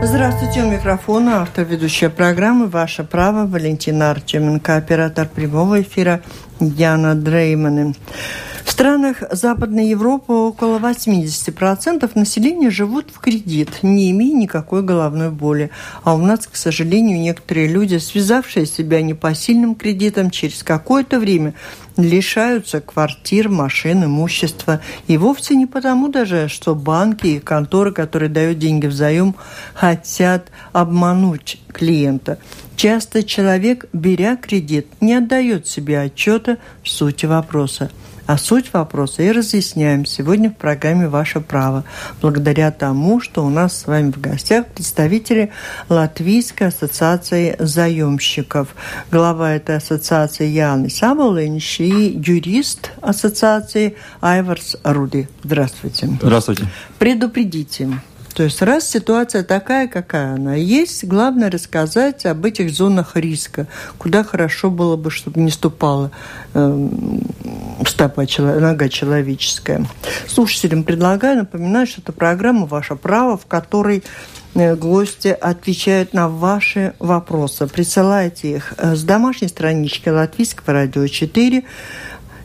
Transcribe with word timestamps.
Здравствуйте, 0.00 0.62
у 0.62 0.70
микрофона 0.70 1.42
автор 1.42 1.64
ведущая 1.64 2.08
программы 2.08 2.68
«Ваше 2.68 3.02
право» 3.02 3.46
Валентина 3.46 4.12
Артеменко, 4.12 4.76
оператор 4.76 5.28
прямого 5.28 5.82
эфира 5.82 6.22
Яна 6.60 7.16
Дрейманы. 7.16 7.94
В 8.64 8.70
странах 8.70 9.24
Западной 9.32 9.88
Европы 9.88 10.32
около 10.32 10.78
80% 10.78 12.10
населения 12.14 12.70
живут 12.70 13.10
в 13.12 13.18
кредит, 13.18 13.82
не 13.82 14.12
имея 14.12 14.34
никакой 14.34 14.82
головной 14.82 15.30
боли. 15.30 15.70
А 16.04 16.14
у 16.14 16.18
нас, 16.18 16.46
к 16.46 16.54
сожалению, 16.54 17.18
некоторые 17.18 17.66
люди, 17.66 17.96
связавшие 17.96 18.66
себя 18.66 19.02
непосильным 19.02 19.74
кредитом, 19.74 20.30
через 20.30 20.62
какое-то 20.62 21.18
время 21.18 21.54
лишаются 21.98 22.80
квартир, 22.80 23.50
машин, 23.50 24.04
имущества. 24.04 24.80
И 25.08 25.18
вовсе 25.18 25.54
не 25.56 25.66
потому 25.66 26.08
даже, 26.08 26.48
что 26.48 26.74
банки 26.74 27.26
и 27.26 27.40
конторы, 27.40 27.92
которые 27.92 28.30
дают 28.30 28.58
деньги 28.58 28.86
в 28.86 28.92
заем, 28.92 29.34
хотят 29.74 30.50
обмануть 30.72 31.60
клиента. 31.72 32.38
Часто 32.76 33.24
человек, 33.24 33.86
беря 33.92 34.36
кредит, 34.36 34.86
не 35.00 35.14
отдает 35.14 35.66
себе 35.66 36.00
отчета 36.00 36.58
в 36.82 36.88
сути 36.88 37.26
вопроса. 37.26 37.90
А 38.28 38.36
суть 38.36 38.74
вопроса 38.74 39.22
и 39.22 39.32
разъясняем 39.32 40.04
сегодня 40.04 40.50
в 40.50 40.56
программе 40.56 41.08
«Ваше 41.08 41.40
право», 41.40 41.84
благодаря 42.20 42.70
тому, 42.70 43.22
что 43.22 43.42
у 43.42 43.48
нас 43.48 43.74
с 43.74 43.86
вами 43.86 44.10
в 44.10 44.20
гостях 44.20 44.66
представители 44.66 45.50
Латвийской 45.88 46.64
ассоциации 46.64 47.56
заемщиков. 47.58 48.74
Глава 49.10 49.52
этой 49.52 49.78
ассоциации 49.78 50.46
Яны 50.46 50.90
Сабалынч 50.90 51.80
и 51.80 52.20
юрист 52.22 52.90
ассоциации 53.00 53.96
Айварс 54.20 54.76
Руди. 54.84 55.26
Здравствуйте. 55.42 56.10
Здравствуйте. 56.20 56.68
Предупредите, 56.98 57.88
то 58.38 58.44
есть 58.44 58.62
раз 58.62 58.88
ситуация 58.88 59.42
такая, 59.42 59.88
какая 59.88 60.34
она 60.34 60.54
есть, 60.54 61.04
главное 61.04 61.50
рассказать 61.50 62.24
об 62.24 62.44
этих 62.44 62.70
зонах 62.70 63.16
риска, 63.16 63.66
куда 63.98 64.22
хорошо 64.22 64.70
было 64.70 64.94
бы, 64.94 65.10
чтобы 65.10 65.40
не 65.40 65.50
ступала 65.50 66.12
э, 66.54 66.88
стопа, 67.84 68.26
нога 68.38 68.88
человеческая. 68.88 69.84
Слушателям 70.28 70.84
предлагаю 70.84 71.38
напоминать, 71.38 71.88
что 71.88 72.00
это 72.00 72.12
программа 72.12 72.66
«Ваше 72.66 72.94
право», 72.94 73.36
в 73.36 73.46
которой 73.46 74.04
э, 74.54 74.76
гости 74.76 75.36
отвечают 75.40 76.12
на 76.12 76.28
ваши 76.28 76.94
вопросы. 77.00 77.66
Присылайте 77.66 78.52
их 78.52 78.74
э, 78.78 78.94
с 78.94 79.02
домашней 79.02 79.48
странички 79.48 80.10
Латвийского 80.10 80.74
радио 80.74 81.08
4 81.08 81.64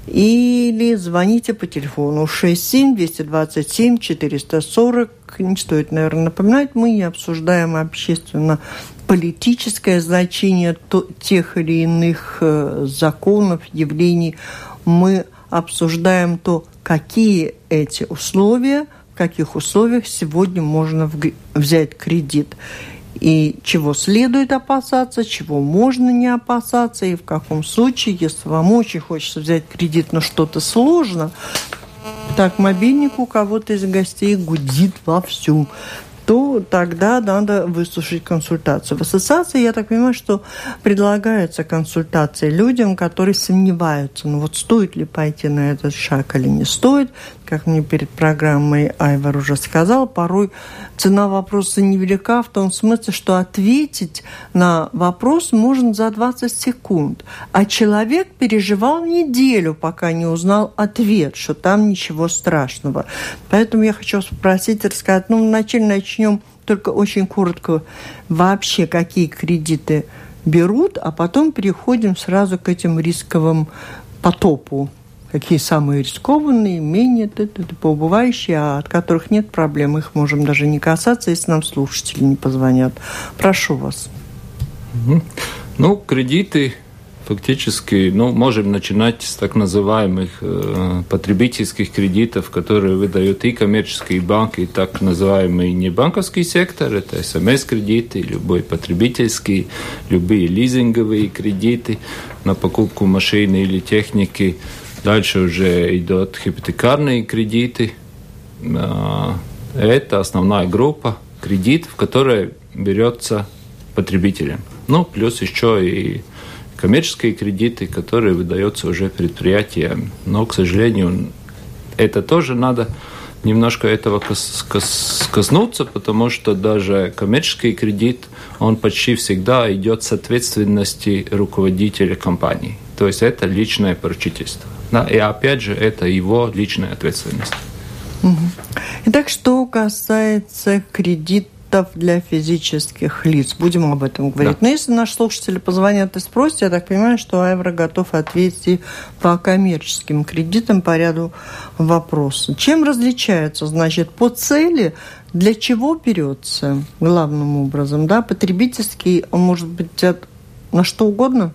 или 0.07 0.95
звоните 0.95 1.53
по 1.53 1.67
телефону 1.67 2.27
67 2.27 2.95
227 2.95 3.97
440. 3.97 5.09
Не 5.39 5.55
стоит, 5.55 5.91
наверное, 5.91 6.25
напоминать, 6.25 6.75
мы 6.75 6.91
не 6.91 7.03
обсуждаем 7.03 7.75
общественно-политическое 7.75 9.99
значение 10.01 10.77
тех 11.19 11.57
или 11.57 11.83
иных 11.83 12.37
э, 12.41 12.85
законов, 12.87 13.61
явлений. 13.73 14.35
Мы 14.85 15.25
обсуждаем 15.49 16.37
то, 16.37 16.65
какие 16.83 17.55
эти 17.69 18.05
условия, 18.09 18.85
в 19.13 19.17
каких 19.17 19.55
условиях 19.55 20.07
сегодня 20.07 20.61
можно 20.61 21.09
взять 21.53 21.97
кредит 21.97 22.55
и 23.23 23.55
чего 23.63 23.93
следует 23.93 24.51
опасаться, 24.51 25.23
чего 25.23 25.61
можно 25.61 26.09
не 26.09 26.27
опасаться, 26.27 27.05
и 27.05 27.15
в 27.15 27.23
каком 27.23 27.63
случае, 27.63 28.17
если 28.19 28.49
вам 28.49 28.73
очень 28.73 28.99
хочется 28.99 29.39
взять 29.39 29.65
кредит, 29.65 30.07
но 30.11 30.19
что-то 30.19 30.59
сложно, 30.59 31.31
так, 32.35 32.59
мобильник 32.59 33.17
у 33.19 33.25
кого-то 33.25 33.73
из 33.73 33.85
гостей 33.85 34.35
гудит 34.35 34.93
вовсю 35.05 35.67
то 36.25 36.63
тогда 36.69 37.19
надо 37.19 37.65
выслушать 37.67 38.23
консультацию. 38.23 38.97
В 38.97 39.01
ассоциации, 39.01 39.61
я 39.61 39.73
так 39.73 39.89
понимаю, 39.89 40.13
что 40.13 40.41
предлагаются 40.81 41.63
консультации 41.63 42.49
людям, 42.49 42.95
которые 42.95 43.35
сомневаются, 43.35 44.27
ну 44.27 44.39
вот 44.39 44.55
стоит 44.55 44.95
ли 44.95 45.05
пойти 45.05 45.49
на 45.49 45.71
этот 45.71 45.93
шаг 45.93 46.35
или 46.35 46.47
не 46.47 46.65
стоит, 46.65 47.11
как 47.45 47.67
мне 47.67 47.81
перед 47.81 48.09
программой 48.09 48.91
Айвар 48.97 49.37
уже 49.37 49.55
сказал, 49.55 50.07
порой 50.07 50.51
цена 50.97 51.27
вопроса 51.27 51.81
невелика 51.81 52.41
в 52.43 52.49
том 52.49 52.71
смысле, 52.71 53.13
что 53.13 53.37
ответить 53.37 54.23
на 54.53 54.89
вопрос 54.93 55.51
можно 55.51 55.93
за 55.93 56.09
20 56.11 56.51
секунд. 56.51 57.23
А 57.51 57.65
человек 57.65 58.27
переживал 58.39 59.05
неделю, 59.05 59.73
пока 59.73 60.11
не 60.11 60.25
узнал 60.25 60.73
ответ, 60.75 61.35
что 61.35 61.53
там 61.53 61.89
ничего 61.89 62.27
страшного. 62.27 63.05
Поэтому 63.49 63.83
я 63.83 63.93
хочу 63.93 64.21
спросить, 64.21 64.85
рассказать, 64.85 65.29
ну, 65.29 65.47
вначале 65.47 65.85
начнем 65.85 66.41
только 66.65 66.89
очень 66.89 67.27
коротко 67.27 67.83
вообще, 68.29 68.87
какие 68.87 69.27
кредиты 69.27 70.05
берут, 70.45 70.97
а 70.97 71.11
потом 71.11 71.51
переходим 71.51 72.15
сразу 72.15 72.57
к 72.57 72.69
этим 72.69 72.99
рисковым 72.99 73.67
потопу 74.21 74.89
какие 75.33 75.57
самые 75.57 76.03
рискованные, 76.03 76.79
менее 76.79 77.27
поубывающие, 77.81 78.55
а 78.55 78.77
от 78.77 78.87
которых 78.87 79.31
нет 79.31 79.49
проблем. 79.49 79.97
Их 79.97 80.13
можем 80.13 80.45
даже 80.45 80.67
не 80.67 80.77
касаться, 80.77 81.31
если 81.31 81.49
нам 81.49 81.63
слушатели 81.63 82.23
не 82.23 82.35
позвонят. 82.35 82.93
Прошу 83.39 83.75
вас. 83.75 84.09
Ну, 85.79 85.95
кредиты 85.95 86.75
фактически, 87.25 88.11
ну, 88.13 88.31
можем 88.31 88.71
начинать 88.71 89.23
с 89.23 89.35
так 89.35 89.55
называемых 89.55 90.29
э, 90.41 91.01
потребительских 91.09 91.91
кредитов, 91.91 92.51
которые 92.51 92.95
выдают 92.95 93.43
и 93.45 93.53
коммерческие 93.53 94.21
банки, 94.21 94.61
и 94.61 94.65
так 94.67 95.01
называемый 95.01 95.71
небанковский 95.71 96.43
сектор, 96.43 96.93
это 96.93 97.23
СМС-кредиты, 97.23 98.21
любой 98.21 98.61
потребительский, 98.61 99.67
любые 100.09 100.45
лизинговые 100.45 101.29
кредиты 101.29 101.97
на 102.43 102.53
покупку 102.53 103.05
машины 103.05 103.63
или 103.63 103.79
техники, 103.79 104.57
Дальше 105.03 105.39
уже 105.39 105.97
идут 105.97 106.37
хипотекарные 106.37 107.23
кредиты. 107.23 107.93
А, 108.63 109.37
это 109.75 110.19
основная 110.19 110.65
группа 110.67 111.17
кредитов, 111.41 111.95
которая 111.95 112.51
берется 112.73 113.47
потребителем. 113.95 114.61
Ну, 114.87 115.03
плюс 115.03 115.41
еще 115.41 115.85
и 115.85 116.21
коммерческие 116.77 117.33
кредиты, 117.33 117.87
которые 117.87 118.33
выдаются 118.33 118.87
уже 118.87 119.09
предприятиям. 119.09 120.11
Но, 120.25 120.45
к 120.45 120.53
сожалению, 120.53 121.31
это 121.97 122.21
тоже 122.21 122.55
надо 122.55 122.87
немножко 123.43 123.87
этого 123.87 124.19
кос 124.19 124.65
кос 124.67 125.29
коснуться, 125.31 125.85
потому 125.85 126.29
что 126.29 126.53
даже 126.53 127.13
коммерческий 127.15 127.73
кредит, 127.73 128.25
он 128.59 128.77
почти 128.77 129.15
всегда 129.15 129.71
идет 129.73 130.03
с 130.03 130.13
ответственности 130.13 131.25
руководителя 131.31 132.15
компании. 132.15 132.77
То 133.03 133.07
есть 133.07 133.21
это 133.21 133.45
личное 133.45 133.95
поручительство. 133.95 134.61
Да, 134.89 135.03
и 135.03 135.17
опять 135.17 135.61
же, 135.61 135.75
это 135.75 136.05
его 136.05 136.49
личная 136.55 136.93
ответственность. 136.93 137.51
Итак, 139.03 139.27
что 139.27 139.65
касается 139.65 140.81
кредитов 140.93 141.87
для 141.95 142.21
физических 142.21 143.25
лиц. 143.25 143.55
Будем 143.59 143.91
об 143.91 144.03
этом 144.03 144.29
говорить. 144.29 144.53
Да. 144.53 144.57
Но 144.61 144.69
если 144.69 144.93
наши 144.93 145.15
слушатели 145.15 145.57
позвонят 145.57 146.15
и 146.15 146.21
спросят, 146.21 146.61
я 146.61 146.69
так 146.69 146.87
понимаю, 146.87 147.17
что 147.17 147.41
Айвра 147.41 147.73
готов 147.73 148.13
ответить 148.13 148.79
по 149.19 149.37
коммерческим 149.37 150.23
кредитам 150.23 150.81
по 150.81 150.97
ряду 150.97 151.33
вопросов. 151.77 152.57
Чем 152.57 152.85
различается, 152.85 153.67
значит, 153.67 154.11
по 154.11 154.29
цели, 154.29 154.93
для 155.33 155.55
чего 155.55 155.95
берется 155.95 156.81
главным 157.01 157.57
образом, 157.57 158.07
да, 158.07 158.21
потребительский, 158.21 159.25
он 159.29 159.41
может 159.41 159.67
быть 159.67 160.01
от, 160.05 160.25
на 160.71 160.85
что 160.85 161.05
угодно? 161.05 161.53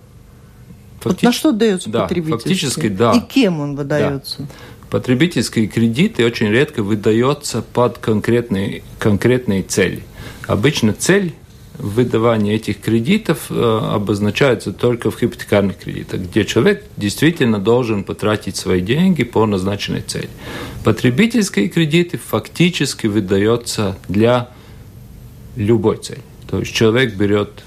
Фактич... 1.01 1.03
Вот 1.03 1.23
на 1.23 1.31
что 1.31 1.51
дается 1.51 1.89
да, 1.89 2.01
потребительский? 2.03 2.49
Фактически, 2.49 2.87
да. 2.89 3.13
И 3.13 3.21
кем 3.21 3.59
он 3.59 3.75
выдается? 3.75 4.39
Да. 4.39 4.47
Потребительские 4.89 5.67
кредиты 5.67 6.25
очень 6.25 6.49
редко 6.49 6.81
выдается 6.81 7.61
под 7.61 7.99
конкретные, 7.99 8.83
конкретные 8.97 9.61
цели. 9.61 10.03
Обычно 10.47 10.93
цель 10.93 11.33
выдавания 11.77 12.55
этих 12.55 12.81
кредитов 12.81 13.45
э, 13.49 13.79
обозначается 13.93 14.73
только 14.73 15.11
в 15.11 15.19
хипотекарных 15.19 15.77
кредитах, 15.77 16.21
где 16.21 16.43
человек 16.43 16.83
действительно 16.97 17.59
должен 17.59 18.03
потратить 18.03 18.57
свои 18.57 18.81
деньги 18.81 19.23
по 19.23 19.45
назначенной 19.45 20.01
цели. 20.01 20.29
Потребительские 20.83 21.69
кредиты 21.69 22.17
фактически 22.17 23.07
выдаются 23.07 23.97
для 24.09 24.49
любой 25.55 25.97
цели. 25.97 26.21
То 26.49 26.59
есть 26.59 26.73
человек 26.73 27.13
берет 27.15 27.63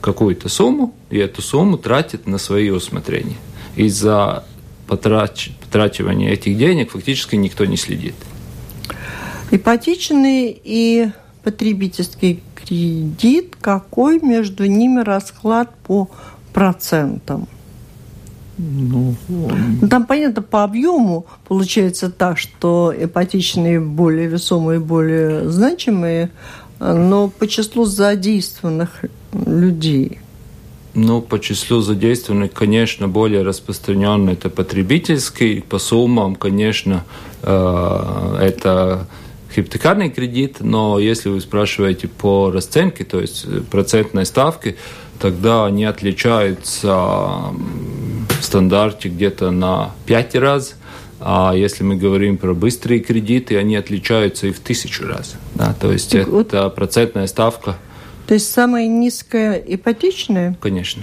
какую-то 0.00 0.48
сумму, 0.48 0.94
и 1.10 1.18
эту 1.18 1.42
сумму 1.42 1.76
тратит 1.78 2.26
на 2.26 2.38
свои 2.38 2.70
усмотрения. 2.70 3.36
И 3.76 3.88
за 3.88 4.44
потрач... 4.86 5.50
потрачивание 5.60 6.32
этих 6.32 6.56
денег 6.56 6.92
фактически 6.92 7.36
никто 7.36 7.64
не 7.64 7.76
следит. 7.76 8.14
Ипотечный 9.50 10.60
и 10.62 11.10
потребительский 11.42 12.42
кредит, 12.54 13.56
какой 13.60 14.20
между 14.20 14.66
ними 14.66 15.00
расклад 15.00 15.74
по 15.86 16.10
процентам? 16.52 17.48
Ну, 18.58 19.14
он... 19.28 19.78
Ну, 19.80 19.88
там, 19.88 20.04
понятно, 20.04 20.42
по 20.42 20.64
объему 20.64 21.26
получается 21.46 22.10
так, 22.10 22.38
что 22.38 22.92
ипотечные 22.96 23.80
более 23.80 24.26
весомые, 24.26 24.80
более 24.80 25.48
значимые, 25.48 26.30
Но 26.80 27.28
по 27.28 27.46
числу 27.48 27.84
задействованных 27.84 29.04
людей– 29.32 30.18
ну, 30.98 31.20
по 31.20 31.38
числу 31.38 31.80
задействованных, 31.80 32.52
конечно, 32.52 33.08
более 33.08 33.42
распространенный 33.42 34.32
это 34.32 34.50
потребительский. 34.50 35.60
По 35.60 35.78
суммам, 35.78 36.34
конечно, 36.34 37.04
э, 37.42 38.38
это 38.40 39.06
хипотекарный 39.54 40.10
кредит, 40.10 40.56
но 40.60 40.98
если 40.98 41.28
вы 41.28 41.40
спрашиваете 41.40 42.08
по 42.08 42.50
расценке, 42.50 43.04
то 43.04 43.20
есть 43.20 43.46
процентной 43.70 44.26
ставки, 44.26 44.76
тогда 45.20 45.66
они 45.66 45.84
отличаются 45.84 46.88
в 46.88 48.42
стандарте 48.42 49.08
где-то 49.08 49.50
на 49.50 49.92
5 50.06 50.34
раз. 50.36 50.74
А 51.20 51.52
если 51.54 51.84
мы 51.84 51.96
говорим 51.96 52.38
про 52.38 52.54
быстрые 52.54 53.00
кредиты, 53.00 53.56
они 53.56 53.76
отличаются 53.76 54.48
и 54.48 54.52
в 54.52 54.60
тысячу 54.60 55.06
раз. 55.06 55.34
Да? 55.54 55.74
То 55.74 55.92
есть 55.92 56.10
так 56.10 56.28
это 56.28 56.62
вот... 56.64 56.74
процентная 56.74 57.26
ставка– 57.26 57.76
то 58.28 58.34
есть 58.34 58.52
самая 58.52 58.86
низкая 58.86 59.54
ипотечная? 59.54 60.54
Конечно. 60.60 61.02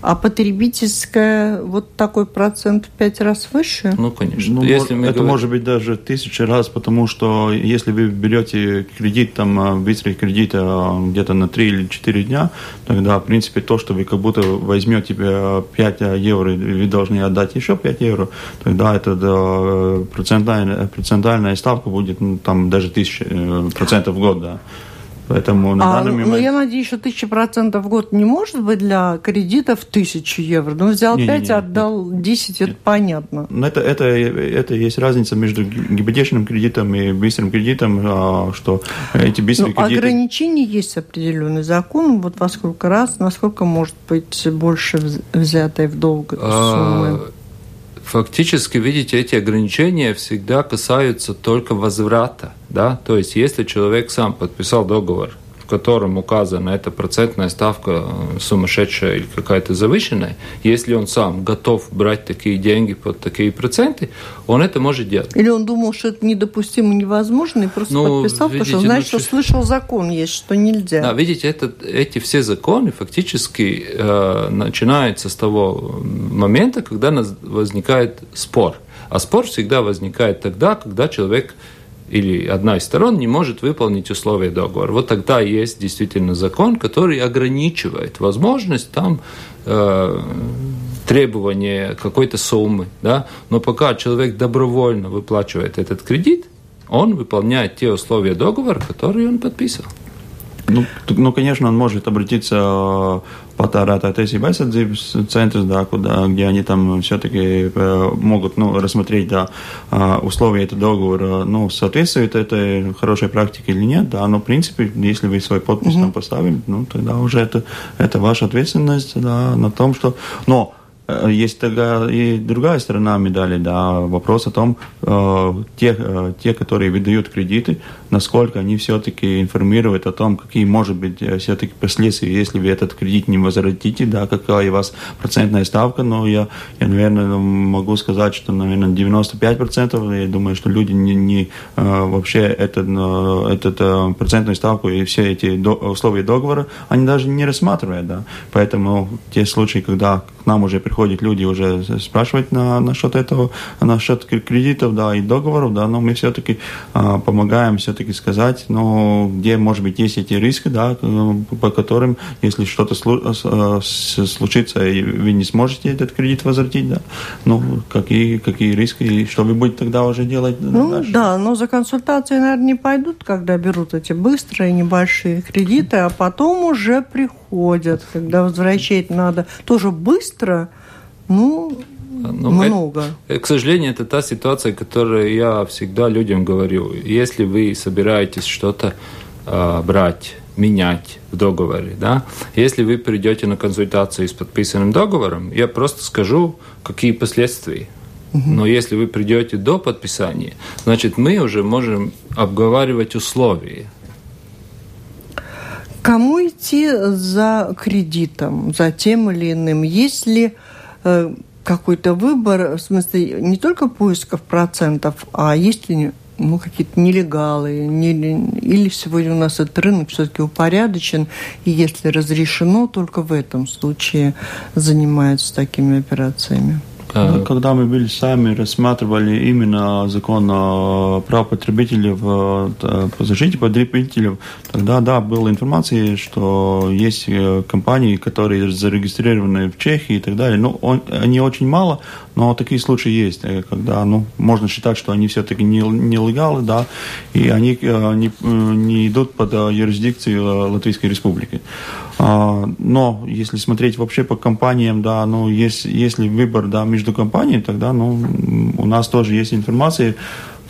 А 0.00 0.14
потребительская 0.14 1.60
вот 1.60 1.96
такой 1.96 2.24
процент 2.24 2.86
в 2.86 2.88
пять 2.90 3.20
раз 3.20 3.48
выше? 3.52 3.92
Ну, 3.98 4.12
конечно. 4.12 4.54
Ну, 4.54 4.62
если 4.62 4.96
это 4.96 5.12
говорим... 5.12 5.26
может 5.26 5.50
быть 5.50 5.64
даже 5.64 5.96
тысячи 5.96 6.42
раз, 6.42 6.68
потому 6.68 7.08
что 7.08 7.52
если 7.52 7.90
вы 7.90 8.06
берете 8.06 8.86
кредит, 8.96 9.34
там, 9.34 9.82
быстрый 9.82 10.14
кредит 10.14 10.52
а, 10.54 11.00
где-то 11.04 11.34
на 11.34 11.48
3 11.48 11.66
или 11.66 11.86
4 11.88 12.22
дня, 12.22 12.50
тогда, 12.86 13.18
в 13.18 13.24
принципе, 13.24 13.60
то, 13.60 13.76
что 13.76 13.92
вы 13.92 14.04
как 14.04 14.20
будто 14.20 14.42
возьмете 14.42 15.14
5 15.14 16.00
евро, 16.16 16.52
вы 16.52 16.86
должны 16.86 17.22
отдать 17.22 17.56
еще 17.56 17.76
5 17.76 18.00
евро, 18.00 18.28
тогда 18.62 18.94
это 18.94 19.16
да, 19.16 20.04
процентальная, 20.12 20.86
процентальная 20.86 21.56
ставка 21.56 21.90
будет 21.90 22.20
ну, 22.20 22.38
там 22.38 22.70
даже 22.70 22.88
1000 22.88 23.26
э, 23.28 23.70
процентов 23.74 24.14
в 24.14 24.20
год, 24.20 24.40
да. 24.40 24.60
Поэтому 25.32 25.74
на 25.74 25.90
а, 25.90 25.96
данный 25.96 26.12
момент... 26.12 26.30
Ну, 26.30 26.36
я 26.36 26.52
надеюсь, 26.52 26.86
что 26.86 26.98
тысяча 26.98 27.26
процентов 27.26 27.86
в 27.86 27.88
год 27.88 28.12
не 28.12 28.26
может 28.26 28.62
быть 28.62 28.80
для 28.80 29.18
кредита 29.22 29.76
в 29.76 29.84
тысячу 29.86 30.42
евро. 30.42 30.74
Ну, 30.74 30.88
взял 30.88 31.16
не, 31.16 31.26
5, 31.26 31.40
не, 31.40 31.46
не, 31.46 31.52
отдал 31.54 32.10
нет. 32.10 32.20
10, 32.20 32.60
это 32.60 32.74
понятно. 32.84 33.46
Но 33.48 33.66
это, 33.66 33.80
это, 33.80 34.04
это 34.04 34.74
есть 34.74 34.98
разница 34.98 35.34
между 35.34 35.64
гипотечным 35.64 36.44
кредитом 36.44 36.94
и 36.94 37.12
быстрым 37.12 37.50
кредитом, 37.50 38.00
а, 38.04 38.52
что 38.52 38.82
эти 39.14 39.40
быстрые 39.40 39.72
ну, 39.74 39.82
кредиты... 39.82 40.00
Ограничения 40.00 40.64
есть 40.64 40.98
определенный 40.98 41.62
закон, 41.62 42.20
вот 42.20 42.38
во 42.38 42.50
сколько 42.50 42.90
раз, 42.90 43.18
насколько 43.18 43.64
может 43.64 43.94
быть 44.10 44.46
больше 44.52 45.00
взятой 45.32 45.86
в 45.86 45.98
долг 45.98 46.34
а, 46.36 47.14
суммы. 47.14 47.32
Фактически, 48.12 48.76
видите, 48.76 49.18
эти 49.18 49.36
ограничения 49.36 50.12
всегда 50.12 50.62
касаются 50.62 51.32
только 51.32 51.74
возврата. 51.74 52.52
Да? 52.68 53.00
То 53.06 53.16
есть, 53.16 53.36
если 53.36 53.64
человек 53.64 54.10
сам 54.10 54.34
подписал 54.34 54.84
договор 54.84 55.30
котором 55.72 56.18
указана 56.18 56.68
эта 56.68 56.90
процентная 56.90 57.48
ставка 57.48 58.04
э, 58.04 58.38
сумасшедшая 58.40 59.16
или 59.16 59.26
какая-то 59.34 59.72
завышенная, 59.72 60.36
если 60.62 60.92
он 60.92 61.06
сам 61.06 61.44
готов 61.44 61.88
брать 61.90 62.26
такие 62.26 62.58
деньги 62.58 62.92
под 62.92 63.20
такие 63.20 63.50
проценты, 63.50 64.10
он 64.46 64.60
это 64.60 64.80
может 64.80 65.08
делать. 65.08 65.34
Или 65.34 65.48
он 65.48 65.64
думал, 65.64 65.94
что 65.94 66.08
это 66.08 66.26
недопустимо, 66.26 66.92
невозможно, 66.92 67.62
и 67.62 67.68
просто 67.68 67.94
ну, 67.94 68.22
подписал, 68.22 68.50
видите, 68.50 68.64
потому 68.64 68.80
что 68.80 68.86
значит, 68.86 69.12
ну, 69.14 69.18
что 69.18 69.28
слышал 69.30 69.62
закон 69.62 70.10
есть, 70.10 70.34
что 70.34 70.54
нельзя. 70.54 71.00
Да, 71.00 71.14
видите, 71.14 71.48
это, 71.48 71.72
эти 71.82 72.18
все 72.18 72.42
законы 72.42 72.92
фактически 72.92 73.86
э, 73.94 74.48
начинаются 74.50 75.30
с 75.30 75.34
того 75.34 76.02
момента, 76.02 76.82
когда 76.82 77.10
возникает 77.40 78.20
спор. 78.34 78.76
А 79.08 79.18
спор 79.18 79.46
всегда 79.46 79.80
возникает 79.80 80.42
тогда, 80.42 80.74
когда 80.74 81.08
человек 81.08 81.54
или 82.12 82.46
одна 82.46 82.76
из 82.76 82.84
сторон 82.84 83.18
не 83.18 83.26
может 83.26 83.62
выполнить 83.62 84.10
условия 84.10 84.50
договора. 84.50 84.92
Вот 84.92 85.08
тогда 85.08 85.40
есть 85.40 85.80
действительно 85.80 86.34
закон, 86.34 86.76
который 86.76 87.18
ограничивает 87.18 88.20
возможность 88.20 88.92
там 88.92 89.20
э, 89.64 90.20
требования 91.06 91.94
какой-то 91.94 92.36
суммы. 92.36 92.88
Да? 93.00 93.28
Но 93.48 93.60
пока 93.60 93.94
человек 93.94 94.36
добровольно 94.36 95.08
выплачивает 95.08 95.78
этот 95.78 96.02
кредит, 96.02 96.44
он 96.90 97.14
выполняет 97.14 97.76
те 97.76 97.90
условия 97.90 98.34
договора, 98.34 98.80
которые 98.86 99.26
он 99.28 99.38
подписал. 99.38 99.86
Ну, 100.68 100.84
ну, 101.08 101.32
конечно, 101.32 101.68
он 101.68 101.76
может 101.76 102.06
обратиться 102.08 102.56
в 102.56 103.22
patērētāju 103.58 104.16
tiesību 104.16 104.48
aizsardzības 104.48 105.02
centrs, 105.30 105.64
да, 105.68 105.84
куда, 105.84 106.26
где 106.26 106.46
они 106.46 106.62
там 106.62 107.02
все-таки 107.02 107.70
э, 107.74 108.10
могут 108.14 108.56
ну, 108.56 108.78
рассмотреть 108.80 109.28
да, 109.28 109.48
условия 110.22 110.64
этого 110.64 110.80
договора, 110.80 111.44
ну, 111.44 111.68
соответствует 111.70 112.34
этой 112.34 112.94
хорошей 112.94 113.28
практике 113.28 113.72
или 113.72 113.84
нет, 113.84 114.08
да, 114.08 114.26
но 114.26 114.38
в 114.38 114.44
принципе, 114.44 114.90
если 114.94 115.26
вы 115.26 115.40
свой 115.40 115.60
подпись 115.60 115.94
mm-hmm. 115.94 116.00
там 116.00 116.12
поставили, 116.12 116.60
ну, 116.66 116.86
тогда 116.86 117.16
уже 117.18 117.40
это, 117.40 117.62
это 117.98 118.18
ваша 118.18 118.46
ответственность, 118.46 119.12
да, 119.20 119.54
на 119.56 119.70
том, 119.70 119.94
что... 119.94 120.16
Но 120.46 120.74
Э, 120.74 120.81
есть 121.08 121.58
тогда 121.58 122.08
и 122.10 122.38
другая 122.38 122.78
сторона 122.78 123.18
медали, 123.18 123.58
да, 123.58 124.00
вопрос 124.00 124.46
о 124.46 124.50
том, 124.50 124.76
э, 125.02 125.54
те, 125.76 125.96
э, 125.98 126.32
те, 126.42 126.54
которые 126.54 126.92
выдают 126.92 127.28
кредиты, 127.28 127.78
насколько 128.10 128.60
они 128.60 128.76
все-таки 128.76 129.40
информируют 129.40 130.06
о 130.06 130.12
том, 130.12 130.36
какие, 130.36 130.64
может 130.64 130.96
быть, 130.96 131.20
э, 131.20 131.38
все-таки 131.38 131.72
последствия, 131.78 132.32
если 132.32 132.60
вы 132.60 132.68
этот 132.68 132.94
кредит 132.94 133.26
не 133.26 133.38
возвратите, 133.38 134.06
да, 134.06 134.28
какая 134.28 134.70
у 134.70 134.72
вас 134.72 134.92
процентная 135.20 135.64
ставка, 135.64 136.04
но 136.04 136.26
я, 136.26 136.48
я 136.78 136.86
наверное, 136.86 137.36
могу 137.36 137.96
сказать, 137.96 138.34
что, 138.34 138.52
наверное, 138.52 138.90
95%, 138.90 140.22
я 140.22 140.28
думаю, 140.28 140.54
что 140.54 140.70
люди 140.70 140.92
не, 140.92 141.14
не 141.14 141.48
вообще 141.76 142.42
этот, 142.42 142.86
этот 143.50 144.16
процентную 144.16 144.54
ставку 144.54 144.88
и 144.88 145.04
все 145.04 145.32
эти 145.32 145.56
до, 145.56 145.72
условия 145.74 146.22
договора, 146.22 146.68
они 146.88 147.06
даже 147.06 147.28
не 147.28 147.44
рассматривают, 147.44 148.06
да, 148.06 148.24
поэтому 148.52 149.08
те 149.32 149.44
случаи, 149.46 149.80
когда 149.80 150.22
к 150.42 150.46
нам 150.46 150.62
уже 150.62 150.78
приходят 150.80 150.91
приходят 150.92 151.22
люди 151.22 151.44
уже 151.44 151.82
спрашивать 152.00 152.52
на, 152.52 152.78
насчет 152.80 153.16
этого, 153.16 153.50
насчет 153.80 154.26
кредитов, 154.26 154.94
да, 154.94 155.16
и 155.16 155.22
договоров, 155.22 155.72
да, 155.72 155.88
но 155.88 156.02
мы 156.02 156.12
все-таки 156.12 156.58
а, 156.92 157.18
помогаем 157.18 157.78
все-таки 157.78 158.12
сказать, 158.12 158.66
ну, 158.68 159.32
где, 159.34 159.56
может 159.56 159.82
быть, 159.82 159.98
есть 159.98 160.18
эти 160.18 160.34
риски, 160.34 160.68
да, 160.68 160.96
по 161.60 161.70
которым, 161.70 162.18
если 162.42 162.66
что-то 162.66 162.94
а, 163.44 163.80
случится, 163.80 164.86
и 164.86 165.02
вы 165.02 165.32
не 165.32 165.44
сможете 165.44 165.88
этот 165.88 166.12
кредит 166.12 166.44
возвратить, 166.44 166.90
да, 166.90 167.00
ну, 167.46 167.62
какие, 167.88 168.36
какие 168.36 168.74
риски, 168.74 169.04
и 169.04 169.24
что 169.24 169.44
вы 169.44 169.54
будете 169.54 169.78
тогда 169.78 170.04
уже 170.04 170.24
делать 170.24 170.56
ну, 170.60 170.90
дальше? 170.90 171.10
Да, 171.10 171.38
но 171.38 171.54
за 171.54 171.68
консультацией, 171.68 172.40
наверное, 172.40 172.66
не 172.66 172.74
пойдут, 172.74 173.24
когда 173.24 173.56
берут 173.56 173.94
эти 173.94 174.12
быстрые 174.12 174.72
небольшие 174.72 175.40
кредиты, 175.40 175.96
а 175.96 176.10
потом 176.10 176.64
уже 176.64 177.00
приходят, 177.00 178.04
когда 178.12 178.42
возвращать 178.42 179.08
надо 179.08 179.46
тоже 179.64 179.90
быстро– 179.90 180.68
ну, 181.32 181.82
ну 182.32 182.50
много. 182.50 183.04
Это, 183.28 183.40
к 183.40 183.46
сожалению, 183.46 183.90
это 183.90 184.04
та 184.04 184.22
ситуация, 184.22 184.72
которую 184.72 185.34
я 185.34 185.64
всегда 185.64 186.08
людям 186.08 186.44
говорю. 186.44 186.92
Если 186.92 187.44
вы 187.44 187.74
собираетесь 187.74 188.44
что-то 188.44 188.94
э, 189.46 189.82
брать, 189.82 190.36
менять 190.56 191.18
в 191.32 191.36
договоре, 191.36 191.96
да, 191.98 192.24
если 192.54 192.84
вы 192.84 192.98
придете 192.98 193.46
на 193.46 193.56
консультацию 193.56 194.28
с 194.28 194.32
подписанным 194.32 194.92
договором, 194.92 195.50
я 195.52 195.66
просто 195.66 196.04
скажу, 196.04 196.56
какие 196.82 197.12
последствия. 197.12 197.88
Но 198.34 198.64
если 198.64 198.96
вы 198.96 199.08
придете 199.08 199.58
до 199.58 199.78
подписания, 199.78 200.54
значит, 200.84 201.18
мы 201.18 201.36
уже 201.38 201.62
можем 201.62 202.12
обговаривать 202.34 203.14
условия. 203.14 203.90
Кому 206.00 206.40
идти 206.40 206.90
за 206.90 207.74
кредитом, 207.78 208.72
за 208.72 208.90
тем 208.90 209.30
или 209.30 209.52
иным? 209.52 209.82
Если 209.82 210.46
Э, 210.46 210.71
какой-то 211.64 212.14
выбор, 212.14 212.76
в 212.76 212.80
смысле 212.80 213.40
не 213.40 213.56
только 213.56 213.88
поисков 213.88 214.40
процентов, 214.42 215.26
а 215.32 215.54
есть 215.54 215.88
ли 215.88 216.12
ну, 216.38 216.58
какие-то 216.58 216.98
нелегалы, 216.98 217.86
не, 217.86 218.12
или 218.12 218.88
сегодня 218.88 219.32
у 219.32 219.38
нас 219.38 219.60
этот 219.60 219.78
рынок 219.78 220.10
все-таки 220.10 220.42
упорядочен, 220.42 221.28
и 221.64 221.70
если 221.70 222.08
разрешено, 222.08 222.86
только 222.86 223.22
в 223.22 223.32
этом 223.32 223.66
случае 223.66 224.34
занимаются 224.74 225.54
такими 225.54 225.98
операциями. 226.00 226.80
Э, 227.14 227.44
когда 227.46 227.74
мы 227.74 227.86
были 227.86 228.06
сами, 228.06 228.54
рассматривали 228.54 229.48
именно 229.48 230.08
закон 230.08 230.46
прав 231.22 231.48
потребителей 231.48 232.16
по 232.16 232.70
защите 233.18 233.58
потребителей, 233.58 234.36
тогда, 234.70 235.00
да, 235.00 235.20
была 235.20 235.50
информация, 235.50 236.16
что 236.16 236.88
есть 236.90 237.24
э, 237.26 237.62
компании, 237.68 238.16
которые 238.16 238.70
зарегистрированы 238.70 239.70
в 239.70 239.78
Чехии 239.78 240.16
и 240.16 240.20
так 240.20 240.36
далее. 240.36 240.58
Ну, 240.58 240.78
он, 240.80 241.02
они 241.08 241.40
очень 241.40 241.68
мало, 241.68 242.00
но 242.34 242.54
такие 242.54 242.80
случаи 242.80 243.10
есть, 243.10 243.40
э, 243.44 243.62
когда, 243.68 244.04
ну, 244.04 244.24
можно 244.38 244.68
считать, 244.68 244.96
что 244.96 245.12
они 245.12 245.28
все-таки 245.28 245.62
не, 245.64 245.80
нелегалы, 245.80 246.62
да, 246.62 246.86
и 247.34 247.48
они 247.48 247.78
не, 247.82 248.30
не 248.40 249.08
идут 249.08 249.34
под 249.34 249.52
юрисдикцию 249.52 250.72
Латвийской 250.72 251.06
Республики. 251.06 251.60
А, 252.18 252.68
но 252.78 253.24
если 253.26 253.56
смотреть 253.56 253.98
вообще 253.98 254.24
по 254.24 254.36
компаниям, 254.36 255.02
да, 255.02 255.24
ну, 255.26 255.48
есть, 255.48 255.84
если 255.84 256.28
выбор, 256.28 256.68
да, 256.68 256.84
между 256.84 257.12
компаниями, 257.12 257.62
тогда, 257.62 257.92
ну, 257.92 258.20
у 258.78 258.86
нас 258.86 259.08
тоже 259.08 259.34
есть 259.34 259.54
информация, 259.54 260.14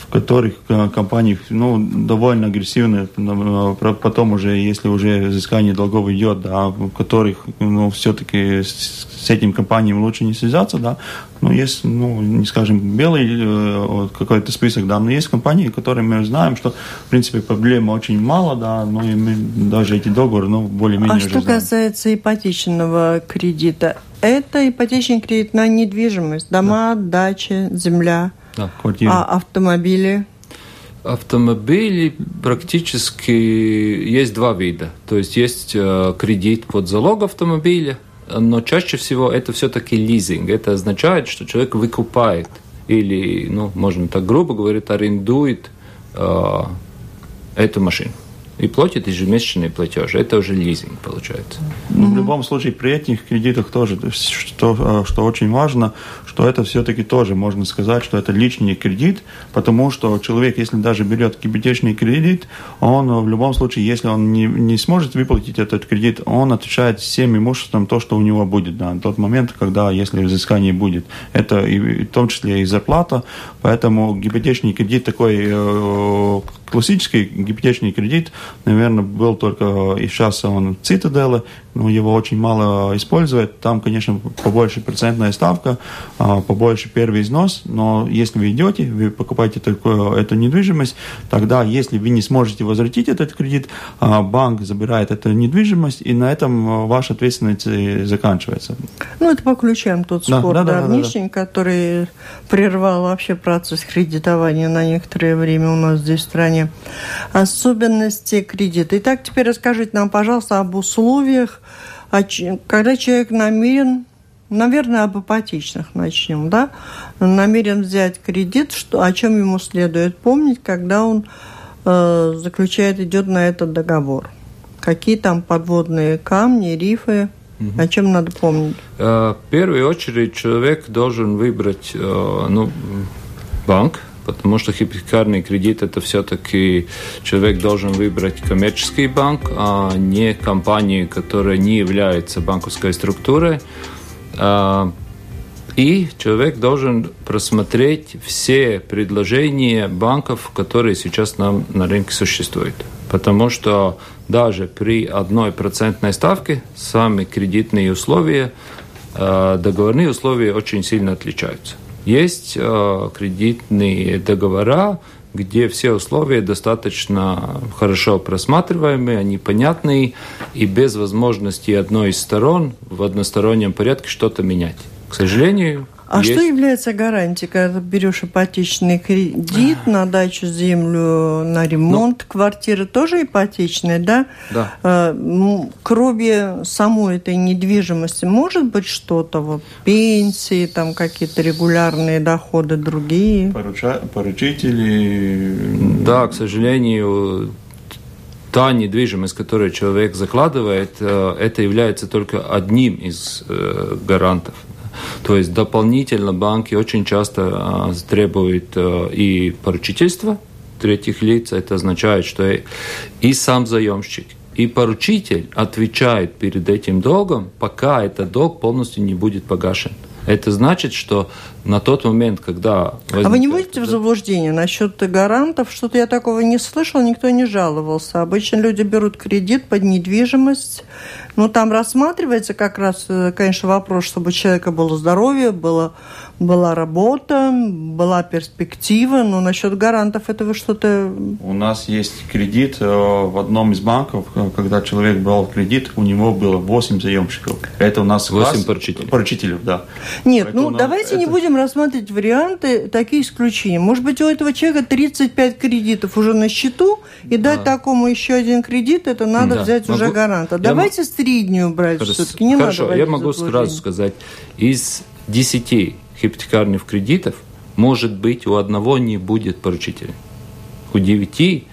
в 0.02 0.12
которых 0.12 0.54
компании 0.94 1.38
ну, 1.50 1.78
довольно 1.78 2.48
агрессивны, 2.48 3.06
потом 4.02 4.32
уже, 4.32 4.56
если 4.56 4.88
уже 4.88 5.28
изыскание 5.28 5.74
долгов 5.74 6.08
идет, 6.10 6.42
да, 6.42 6.68
в 6.68 6.90
которых 6.90 7.46
ну, 7.60 7.90
все-таки 7.90 8.62
с 8.62 9.30
этим 9.30 9.52
компаниям 9.52 10.02
лучше 10.02 10.24
не 10.24 10.34
связаться, 10.34 10.78
да, 10.78 10.96
но 11.40 11.52
есть, 11.52 11.84
ну, 11.84 12.20
не 12.20 12.46
скажем, 12.46 12.96
белый 12.96 13.26
э, 13.30 14.08
какой-то 14.16 14.52
список, 14.52 14.86
да, 14.86 14.98
но 14.98 15.10
есть 15.10 15.28
компании, 15.28 15.68
которые 15.68 16.04
мы 16.04 16.24
знаем, 16.24 16.56
что, 16.56 16.70
в 16.70 17.10
принципе, 17.10 17.40
проблем 17.40 17.88
очень 17.88 18.20
мало, 18.20 18.56
да, 18.56 18.84
но 18.84 19.02
и 19.02 19.14
мы 19.14 19.34
даже 19.70 19.96
эти 19.96 20.08
договоры, 20.08 20.48
ну, 20.48 20.62
более-менее 20.62 21.16
А 21.16 21.20
что 21.20 21.40
знаем. 21.40 21.46
касается 21.46 22.14
ипотечного 22.14 23.20
кредита, 23.26 23.96
это 24.20 24.68
ипотечный 24.68 25.20
кредит 25.20 25.54
на 25.54 25.66
недвижимость, 25.66 26.50
дома, 26.50 26.94
да. 26.94 27.28
дачи, 27.34 27.68
земля, 27.72 28.32
да. 28.56 28.70
а 29.08 29.24
автомобили? 29.36 30.26
Автомобили 31.04 32.14
практически 32.42 33.30
есть 33.30 34.34
два 34.34 34.52
вида. 34.52 34.90
То 35.06 35.18
есть 35.18 35.36
есть 35.36 35.72
э, 35.74 36.14
кредит 36.18 36.66
под 36.66 36.88
залог 36.88 37.22
автомобиля– 37.22 37.98
но 38.28 38.60
чаще 38.60 38.96
всего 38.96 39.30
это 39.30 39.52
все-таки 39.52 39.96
лизинг. 39.96 40.48
Это 40.48 40.72
означает, 40.72 41.28
что 41.28 41.44
человек 41.44 41.74
выкупает 41.74 42.48
или, 42.88 43.48
ну, 43.48 43.70
можно 43.74 44.08
так 44.08 44.26
грубо 44.26 44.54
говорить, 44.54 44.90
арендует 44.90 45.70
э, 46.14 46.58
эту 47.56 47.80
машину 47.80 48.12
и 48.62 48.68
платит 48.68 49.08
ежемесячный 49.08 49.70
платеж. 49.70 50.14
Это 50.14 50.38
уже 50.38 50.54
лизинг 50.54 50.98
получается. 51.00 51.58
Ну, 51.90 52.12
в 52.12 52.16
любом 52.16 52.44
случае, 52.44 52.72
при 52.72 52.92
этих 52.92 53.24
кредитах 53.26 53.70
тоже, 53.70 53.98
что, 54.12 55.04
что 55.04 55.24
очень 55.24 55.50
важно, 55.50 55.94
что 56.24 56.48
это 56.48 56.62
все-таки 56.62 57.02
тоже 57.02 57.34
можно 57.34 57.64
сказать, 57.64 58.04
что 58.04 58.18
это 58.18 58.30
личный 58.30 58.76
кредит, 58.76 59.24
потому 59.52 59.90
что 59.90 60.16
человек, 60.20 60.58
если 60.58 60.76
даже 60.76 61.02
берет 61.02 61.38
ипотечный 61.42 61.94
кредит, 61.94 62.46
он 62.78 63.12
в 63.24 63.28
любом 63.28 63.52
случае, 63.52 63.84
если 63.84 64.06
он 64.06 64.32
не, 64.32 64.46
не 64.46 64.78
сможет 64.78 65.16
выплатить 65.16 65.58
этот 65.58 65.84
кредит, 65.86 66.20
он 66.24 66.52
отвечает 66.52 67.00
всем 67.00 67.36
имуществом 67.36 67.86
то, 67.88 67.98
что 67.98 68.16
у 68.16 68.20
него 68.20 68.46
будет 68.46 68.78
на 68.78 69.00
тот 69.00 69.18
момент, 69.18 69.52
когда, 69.58 69.90
если 69.90 70.22
взыскание 70.22 70.72
будет. 70.72 71.04
Это 71.32 71.66
и, 71.66 72.04
в 72.04 72.06
том 72.06 72.28
числе 72.28 72.60
и 72.60 72.64
зарплата, 72.64 73.24
поэтому 73.60 74.16
ипотечный 74.22 74.72
кредит 74.72 75.02
такой 75.04 75.48
э, 75.50 76.40
классический 76.72 77.24
гипотечный 77.24 77.92
кредит, 77.92 78.32
наверное, 78.64 79.04
был 79.04 79.36
только 79.36 79.94
и 79.98 80.08
сейчас 80.08 80.44
он 80.44 80.76
Цитаделе, 80.82 81.42
но 81.74 81.88
его 81.88 82.12
очень 82.14 82.38
мало 82.38 82.96
используют. 82.96 83.60
Там, 83.60 83.80
конечно, 83.80 84.20
побольше 84.42 84.80
процентная 84.80 85.32
ставка, 85.32 85.78
а, 86.18 86.40
побольше 86.40 86.90
первый 86.92 87.22
износ, 87.22 87.62
но 87.64 88.08
если 88.10 88.38
вы 88.38 88.50
идете, 88.50 88.90
вы 88.90 89.10
покупаете 89.10 89.60
такую, 89.60 90.12
эту 90.12 90.34
недвижимость, 90.34 90.96
тогда, 91.30 91.62
если 91.62 91.98
вы 91.98 92.10
не 92.10 92.22
сможете 92.22 92.64
возвратить 92.64 93.08
этот 93.08 93.34
кредит, 93.34 93.68
а, 94.00 94.22
банк 94.22 94.62
забирает 94.62 95.10
эту 95.10 95.32
недвижимость, 95.32 96.02
и 96.02 96.12
на 96.12 96.32
этом 96.32 96.68
а, 96.68 96.86
ваша 96.86 97.14
ответственность 97.14 97.66
заканчивается. 98.06 98.76
Ну, 99.20 99.30
это 99.30 99.42
по 99.42 99.54
ключам 99.54 100.04
тот 100.04 100.24
спор 100.24 100.54
да, 100.54 100.64
да, 100.64 100.80
да, 100.82 100.88
да, 100.88 101.02
да. 101.02 101.28
который 101.28 102.06
прервал 102.48 103.02
вообще 103.02 103.34
процесс 103.34 103.84
кредитования 103.84 104.68
на 104.68 104.84
некоторое 104.84 105.36
время 105.36 105.70
у 105.70 105.76
нас 105.76 106.00
здесь 106.00 106.20
в 106.20 106.24
стране. 106.24 106.61
Особенности 107.32 108.42
кредита. 108.42 108.98
Итак, 108.98 109.22
теперь 109.22 109.48
расскажите 109.48 109.90
нам, 109.94 110.10
пожалуйста, 110.10 110.58
об 110.58 110.74
условиях, 110.74 111.60
когда 112.66 112.96
человек 112.96 113.30
намерен 113.30 114.04
наверное, 114.52 115.04
об 115.04 115.18
ипотечных 115.18 115.94
начнем, 115.94 116.50
да, 116.50 116.70
намерен 117.18 117.82
взять 117.82 118.20
кредит, 118.20 118.72
что, 118.72 119.02
о 119.02 119.12
чем 119.12 119.38
ему 119.38 119.58
следует 119.58 120.16
помнить, 120.18 120.60
когда 120.62 121.04
он 121.04 121.26
э, 121.84 122.34
заключает, 122.36 123.00
идет 123.00 123.26
на 123.26 123.48
этот 123.48 123.72
договор. 123.72 124.28
Какие 124.80 125.16
там 125.16 125.42
подводные 125.42 126.18
камни, 126.18 126.70
рифы, 126.70 127.28
угу. 127.58 127.80
о 127.80 127.88
чем 127.88 128.12
надо 128.12 128.30
помнить? 128.32 128.76
Э, 128.98 129.34
в 129.34 129.50
первую 129.50 129.88
очередь 129.88 130.34
человек 130.34 130.84
должен 130.88 131.36
выбрать 131.36 131.92
э, 131.94 132.46
ну, 132.48 132.70
банк, 133.66 134.00
потому 134.24 134.58
что 134.58 134.72
хипотекарный 134.72 135.42
кредит 135.42 135.82
это 135.82 136.00
все-таки 136.00 136.86
человек 137.22 137.58
должен 137.58 137.92
выбрать 137.92 138.40
коммерческий 138.40 139.06
банк, 139.06 139.50
а 139.56 139.92
не 139.96 140.34
компанию, 140.34 141.08
которая 141.08 141.56
не 141.56 141.78
является 141.78 142.40
банковской 142.40 142.92
структурой. 142.92 143.60
А, 144.38 144.92
и 145.76 146.08
человек 146.18 146.58
должен 146.58 147.10
просмотреть 147.24 148.16
все 148.24 148.78
предложения 148.78 149.88
банков, 149.88 150.50
которые 150.54 150.94
сейчас 150.94 151.38
нам 151.38 151.64
на 151.72 151.86
рынке 151.86 152.12
существуют. 152.12 152.74
Потому 153.10 153.48
что 153.48 153.98
даже 154.28 154.66
при 154.66 155.04
одной 155.04 155.52
процентной 155.52 156.12
ставке 156.12 156.62
сами 156.76 157.24
кредитные 157.24 157.92
условия, 157.92 158.52
а, 159.14 159.56
договорные 159.56 160.10
условия 160.10 160.54
очень 160.54 160.82
сильно 160.82 161.12
отличаются. 161.12 161.76
Есть 162.04 162.54
э, 162.56 163.10
кредитные 163.14 164.18
договора, 164.18 165.00
где 165.34 165.68
все 165.68 165.92
условия 165.92 166.40
достаточно 166.40 167.60
хорошо 167.78 168.18
просматриваемые, 168.18 169.18
они 169.18 169.38
понятные 169.38 170.12
и 170.52 170.66
без 170.66 170.96
возможности 170.96 171.70
одной 171.70 172.10
из 172.10 172.20
сторон 172.20 172.74
в 172.82 173.02
одностороннем 173.02 173.72
порядке 173.72 174.08
что-то 174.08 174.42
менять. 174.42 174.76
К 175.08 175.14
сожалению, 175.14 175.86
а 176.08 176.18
есть... 176.18 176.32
что 176.32 176.42
является 176.42 176.92
гарантией, 176.92 177.48
когда 177.50 177.80
ты 177.80 177.84
берешь 177.84 178.22
ипотечный 178.22 178.98
кредит 178.98 179.86
на 179.86 180.06
дачу, 180.06 180.46
землю, 180.46 181.44
на 181.44 181.66
ремонт 181.66 182.18
ну, 182.20 182.24
квартиры, 182.28 182.86
тоже 182.86 183.22
ипотечная, 183.22 183.98
да? 183.98 184.26
Да. 184.50 184.74
А, 184.82 185.16
кроме 185.82 186.64
самой 186.64 187.16
этой 187.16 187.36
недвижимости, 187.36 188.24
может 188.24 188.66
быть 188.66 188.86
что-то, 188.86 189.40
вот, 189.40 189.62
пенсии, 189.84 190.66
там 190.66 190.94
какие-то 190.94 191.42
регулярные 191.42 192.20
доходы 192.20 192.76
другие? 192.76 193.50
Поруча... 193.52 194.00
Поручители? 194.12 195.56
Да, 196.04 196.26
к 196.26 196.34
сожалению, 196.34 197.52
та 198.52 198.72
недвижимость, 198.72 199.34
которую 199.34 199.70
человек 199.70 200.14
закладывает, 200.14 200.96
э, 201.00 201.36
это 201.40 201.62
является 201.62 202.06
только 202.06 202.42
одним 202.54 202.96
из 202.96 203.44
э, 203.48 203.96
гарантов. 204.06 204.54
То 205.22 205.36
есть 205.36 205.52
дополнительно 205.52 206.32
банки 206.32 206.74
очень 206.74 207.04
часто 207.04 207.50
а, 207.52 207.94
требуют 208.08 208.76
а, 208.76 209.08
и 209.08 209.50
поручительства 209.50 210.38
третьих 210.80 211.22
лиц. 211.22 211.52
Это 211.52 211.76
означает, 211.76 212.24
что 212.24 212.50
и 213.20 213.32
сам 213.32 213.66
заемщик, 213.66 214.26
и 214.54 214.66
поручитель 214.66 215.48
отвечает 215.54 216.34
перед 216.34 216.68
этим 216.68 217.00
долгом, 217.00 217.50
пока 217.58 218.04
этот 218.04 218.32
долг 218.32 218.60
полностью 218.60 219.04
не 219.04 219.14
будет 219.14 219.44
погашен. 219.44 219.92
Это 220.26 220.50
значит, 220.52 220.92
что 220.92 221.30
на 221.64 221.80
тот 221.80 222.04
момент, 222.04 222.40
когда... 222.40 222.94
А 223.12 223.28
вы 223.28 223.38
не 223.38 223.48
будете 223.48 223.80
в 223.80 223.86
заблуждении 223.86 224.50
насчет 224.50 224.96
гарантов? 225.10 225.70
Что-то 225.70 225.98
я 225.98 226.06
такого 226.06 226.40
не 226.40 226.58
слышал, 226.58 227.00
никто 227.02 227.30
не 227.30 227.46
жаловался. 227.46 228.22
Обычно 228.22 228.56
люди 228.56 228.82
берут 228.82 229.16
кредит 229.16 229.64
под 229.64 229.82
недвижимость. 229.82 230.84
Ну, 231.36 231.48
там 231.48 231.72
рассматривается 231.72 232.52
как 232.52 232.78
раз, 232.78 233.06
э, 233.08 233.32
конечно, 233.32 233.68
вопрос, 233.68 234.04
чтобы 234.04 234.28
у 234.28 234.32
человека 234.32 234.70
было 234.70 234.96
здоровье, 234.98 235.50
было 235.50 235.94
была 236.42 236.74
работа, 236.74 237.50
была 237.52 238.22
перспектива, 238.22 239.22
но 239.22 239.40
насчет 239.40 239.76
гарантов 239.78 240.28
этого 240.28 240.54
что-то... 240.54 241.10
У 241.40 241.52
нас 241.52 241.88
есть 241.88 242.26
кредит 242.30 242.78
э, 242.80 242.86
в 242.86 243.38
одном 243.38 243.72
из 243.72 243.80
банков, 243.80 244.26
э, 244.34 244.50
когда 244.54 244.82
человек 244.82 245.18
брал 245.18 245.46
кредит, 245.46 245.92
у 245.96 246.02
него 246.02 246.32
было 246.32 246.56
8 246.56 247.00
заемщиков. 247.00 247.58
Это 247.78 248.00
у 248.00 248.04
нас 248.04 248.30
8 248.30 248.52
класс... 248.52 248.64
поручителей. 248.64 249.08
Поручителей, 249.08 249.56
да. 249.62 249.84
Нет, 250.24 250.46
Поэтому 250.46 250.70
ну 250.70 250.78
давайте 250.78 251.14
это... 251.14 251.18
не 251.18 251.26
будем 251.26 251.51
будем 251.52 251.56
рассматривать 251.56 252.10
варианты, 252.10 252.88
такие 252.88 253.22
исключения. 253.22 253.78
Может 253.78 254.04
быть, 254.04 254.20
у 254.20 254.26
этого 254.26 254.52
человека 254.52 254.86
35 254.86 255.58
кредитов 255.58 256.16
уже 256.16 256.34
на 256.34 256.48
счету, 256.48 257.00
и 257.24 257.36
да. 257.36 257.56
дать 257.56 257.64
такому 257.64 258.06
еще 258.06 258.34
один 258.34 258.62
кредит, 258.62 259.06
это 259.06 259.26
надо 259.26 259.56
да. 259.56 259.62
взять 259.62 259.88
могу... 259.88 260.02
уже 260.02 260.12
гаранта. 260.12 260.58
Давайте 260.58 261.02
я... 261.02 261.06
среднюю 261.06 261.70
брать 261.70 261.98
Хорошо. 261.98 262.14
все-таки, 262.14 262.44
не 262.44 262.56
Хорошо, 262.56 262.84
надо 262.84 262.96
я 262.96 263.06
могу 263.06 263.32
сразу 263.32 263.76
сказать, 263.76 264.14
из 264.56 265.02
10 265.28 265.94
хипотекарных 266.20 266.84
кредитов, 266.84 267.34
может 267.76 268.12
быть, 268.16 268.46
у 268.46 268.56
одного 268.56 268.98
не 268.98 269.18
будет 269.18 269.58
поручителя. 269.58 270.14
У 270.94 270.98
9 270.98 271.66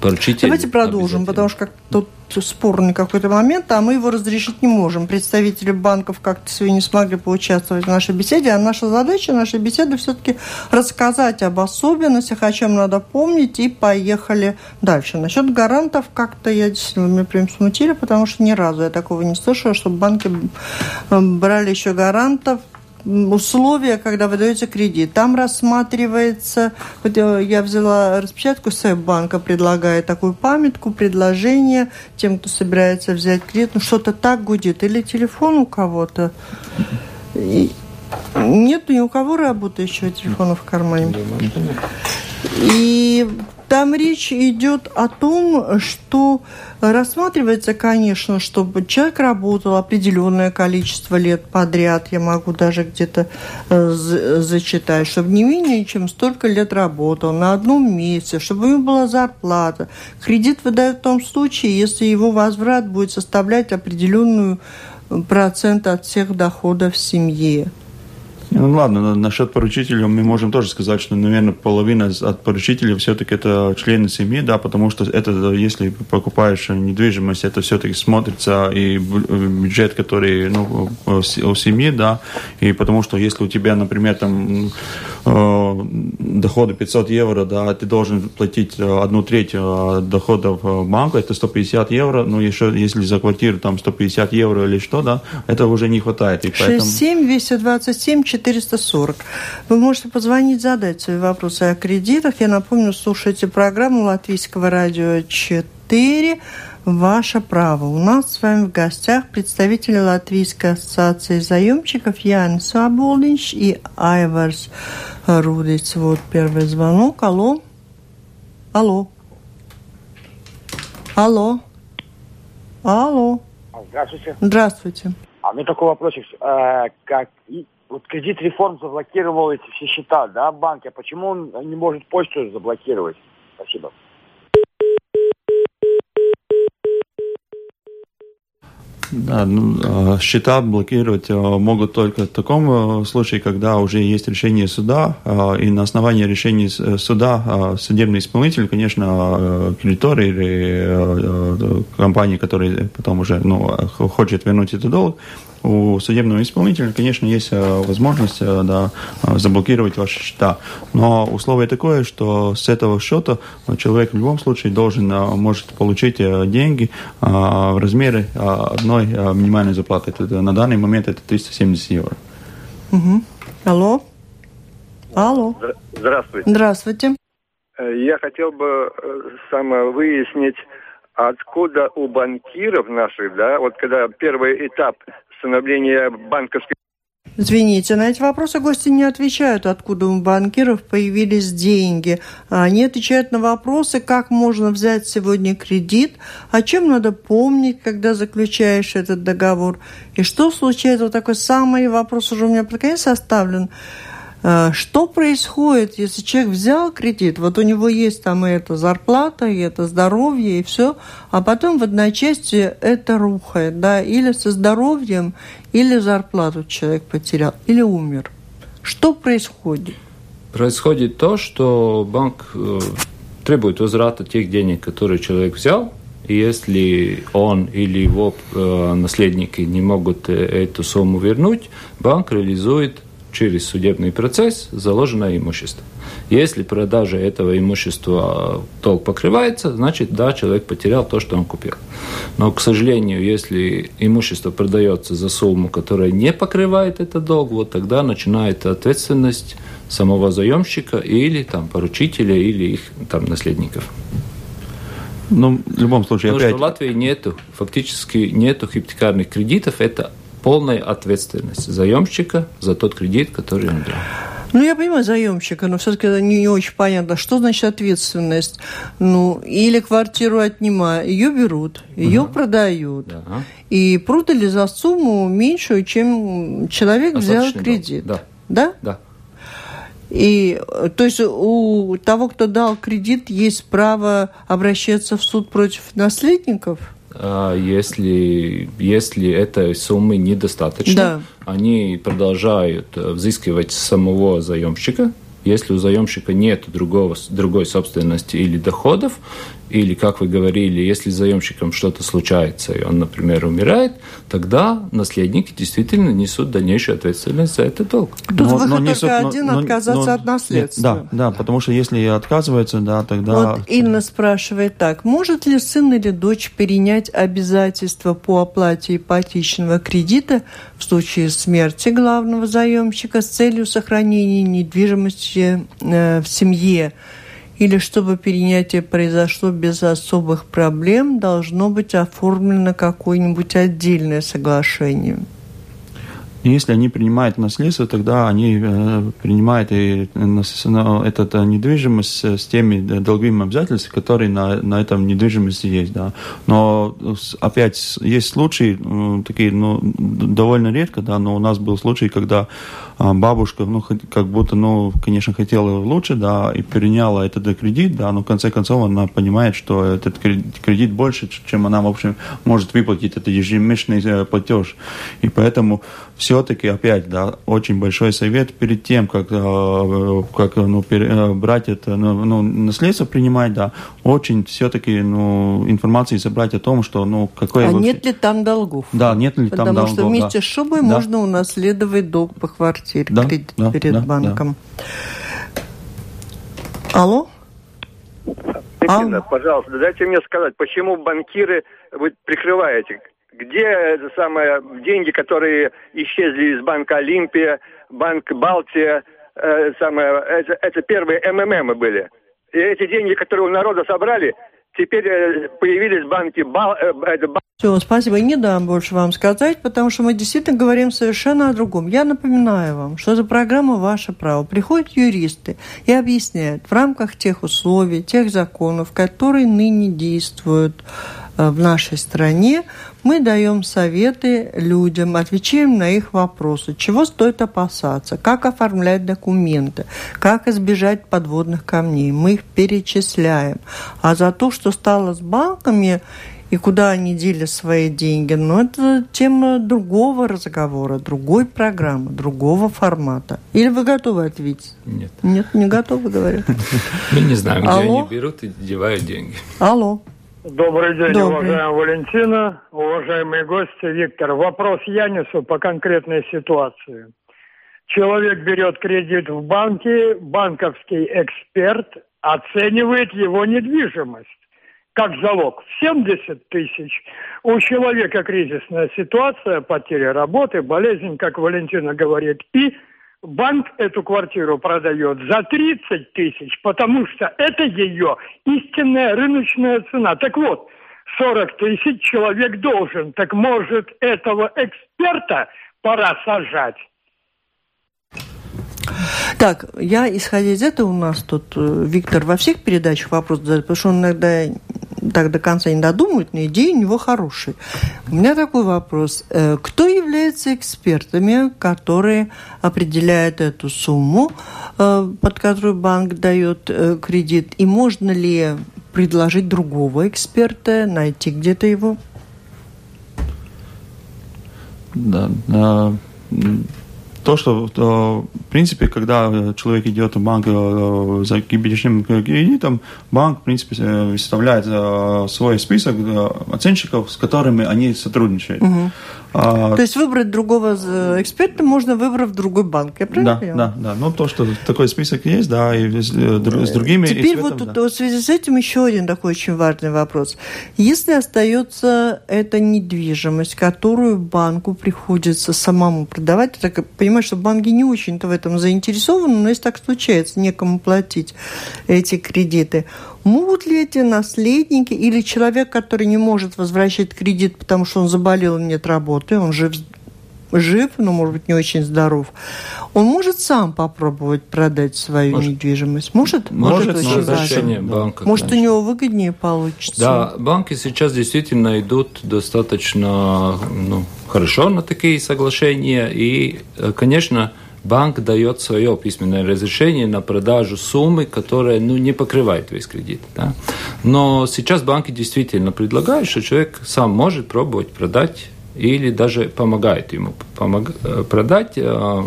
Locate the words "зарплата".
59.06-59.88, 208.76-209.46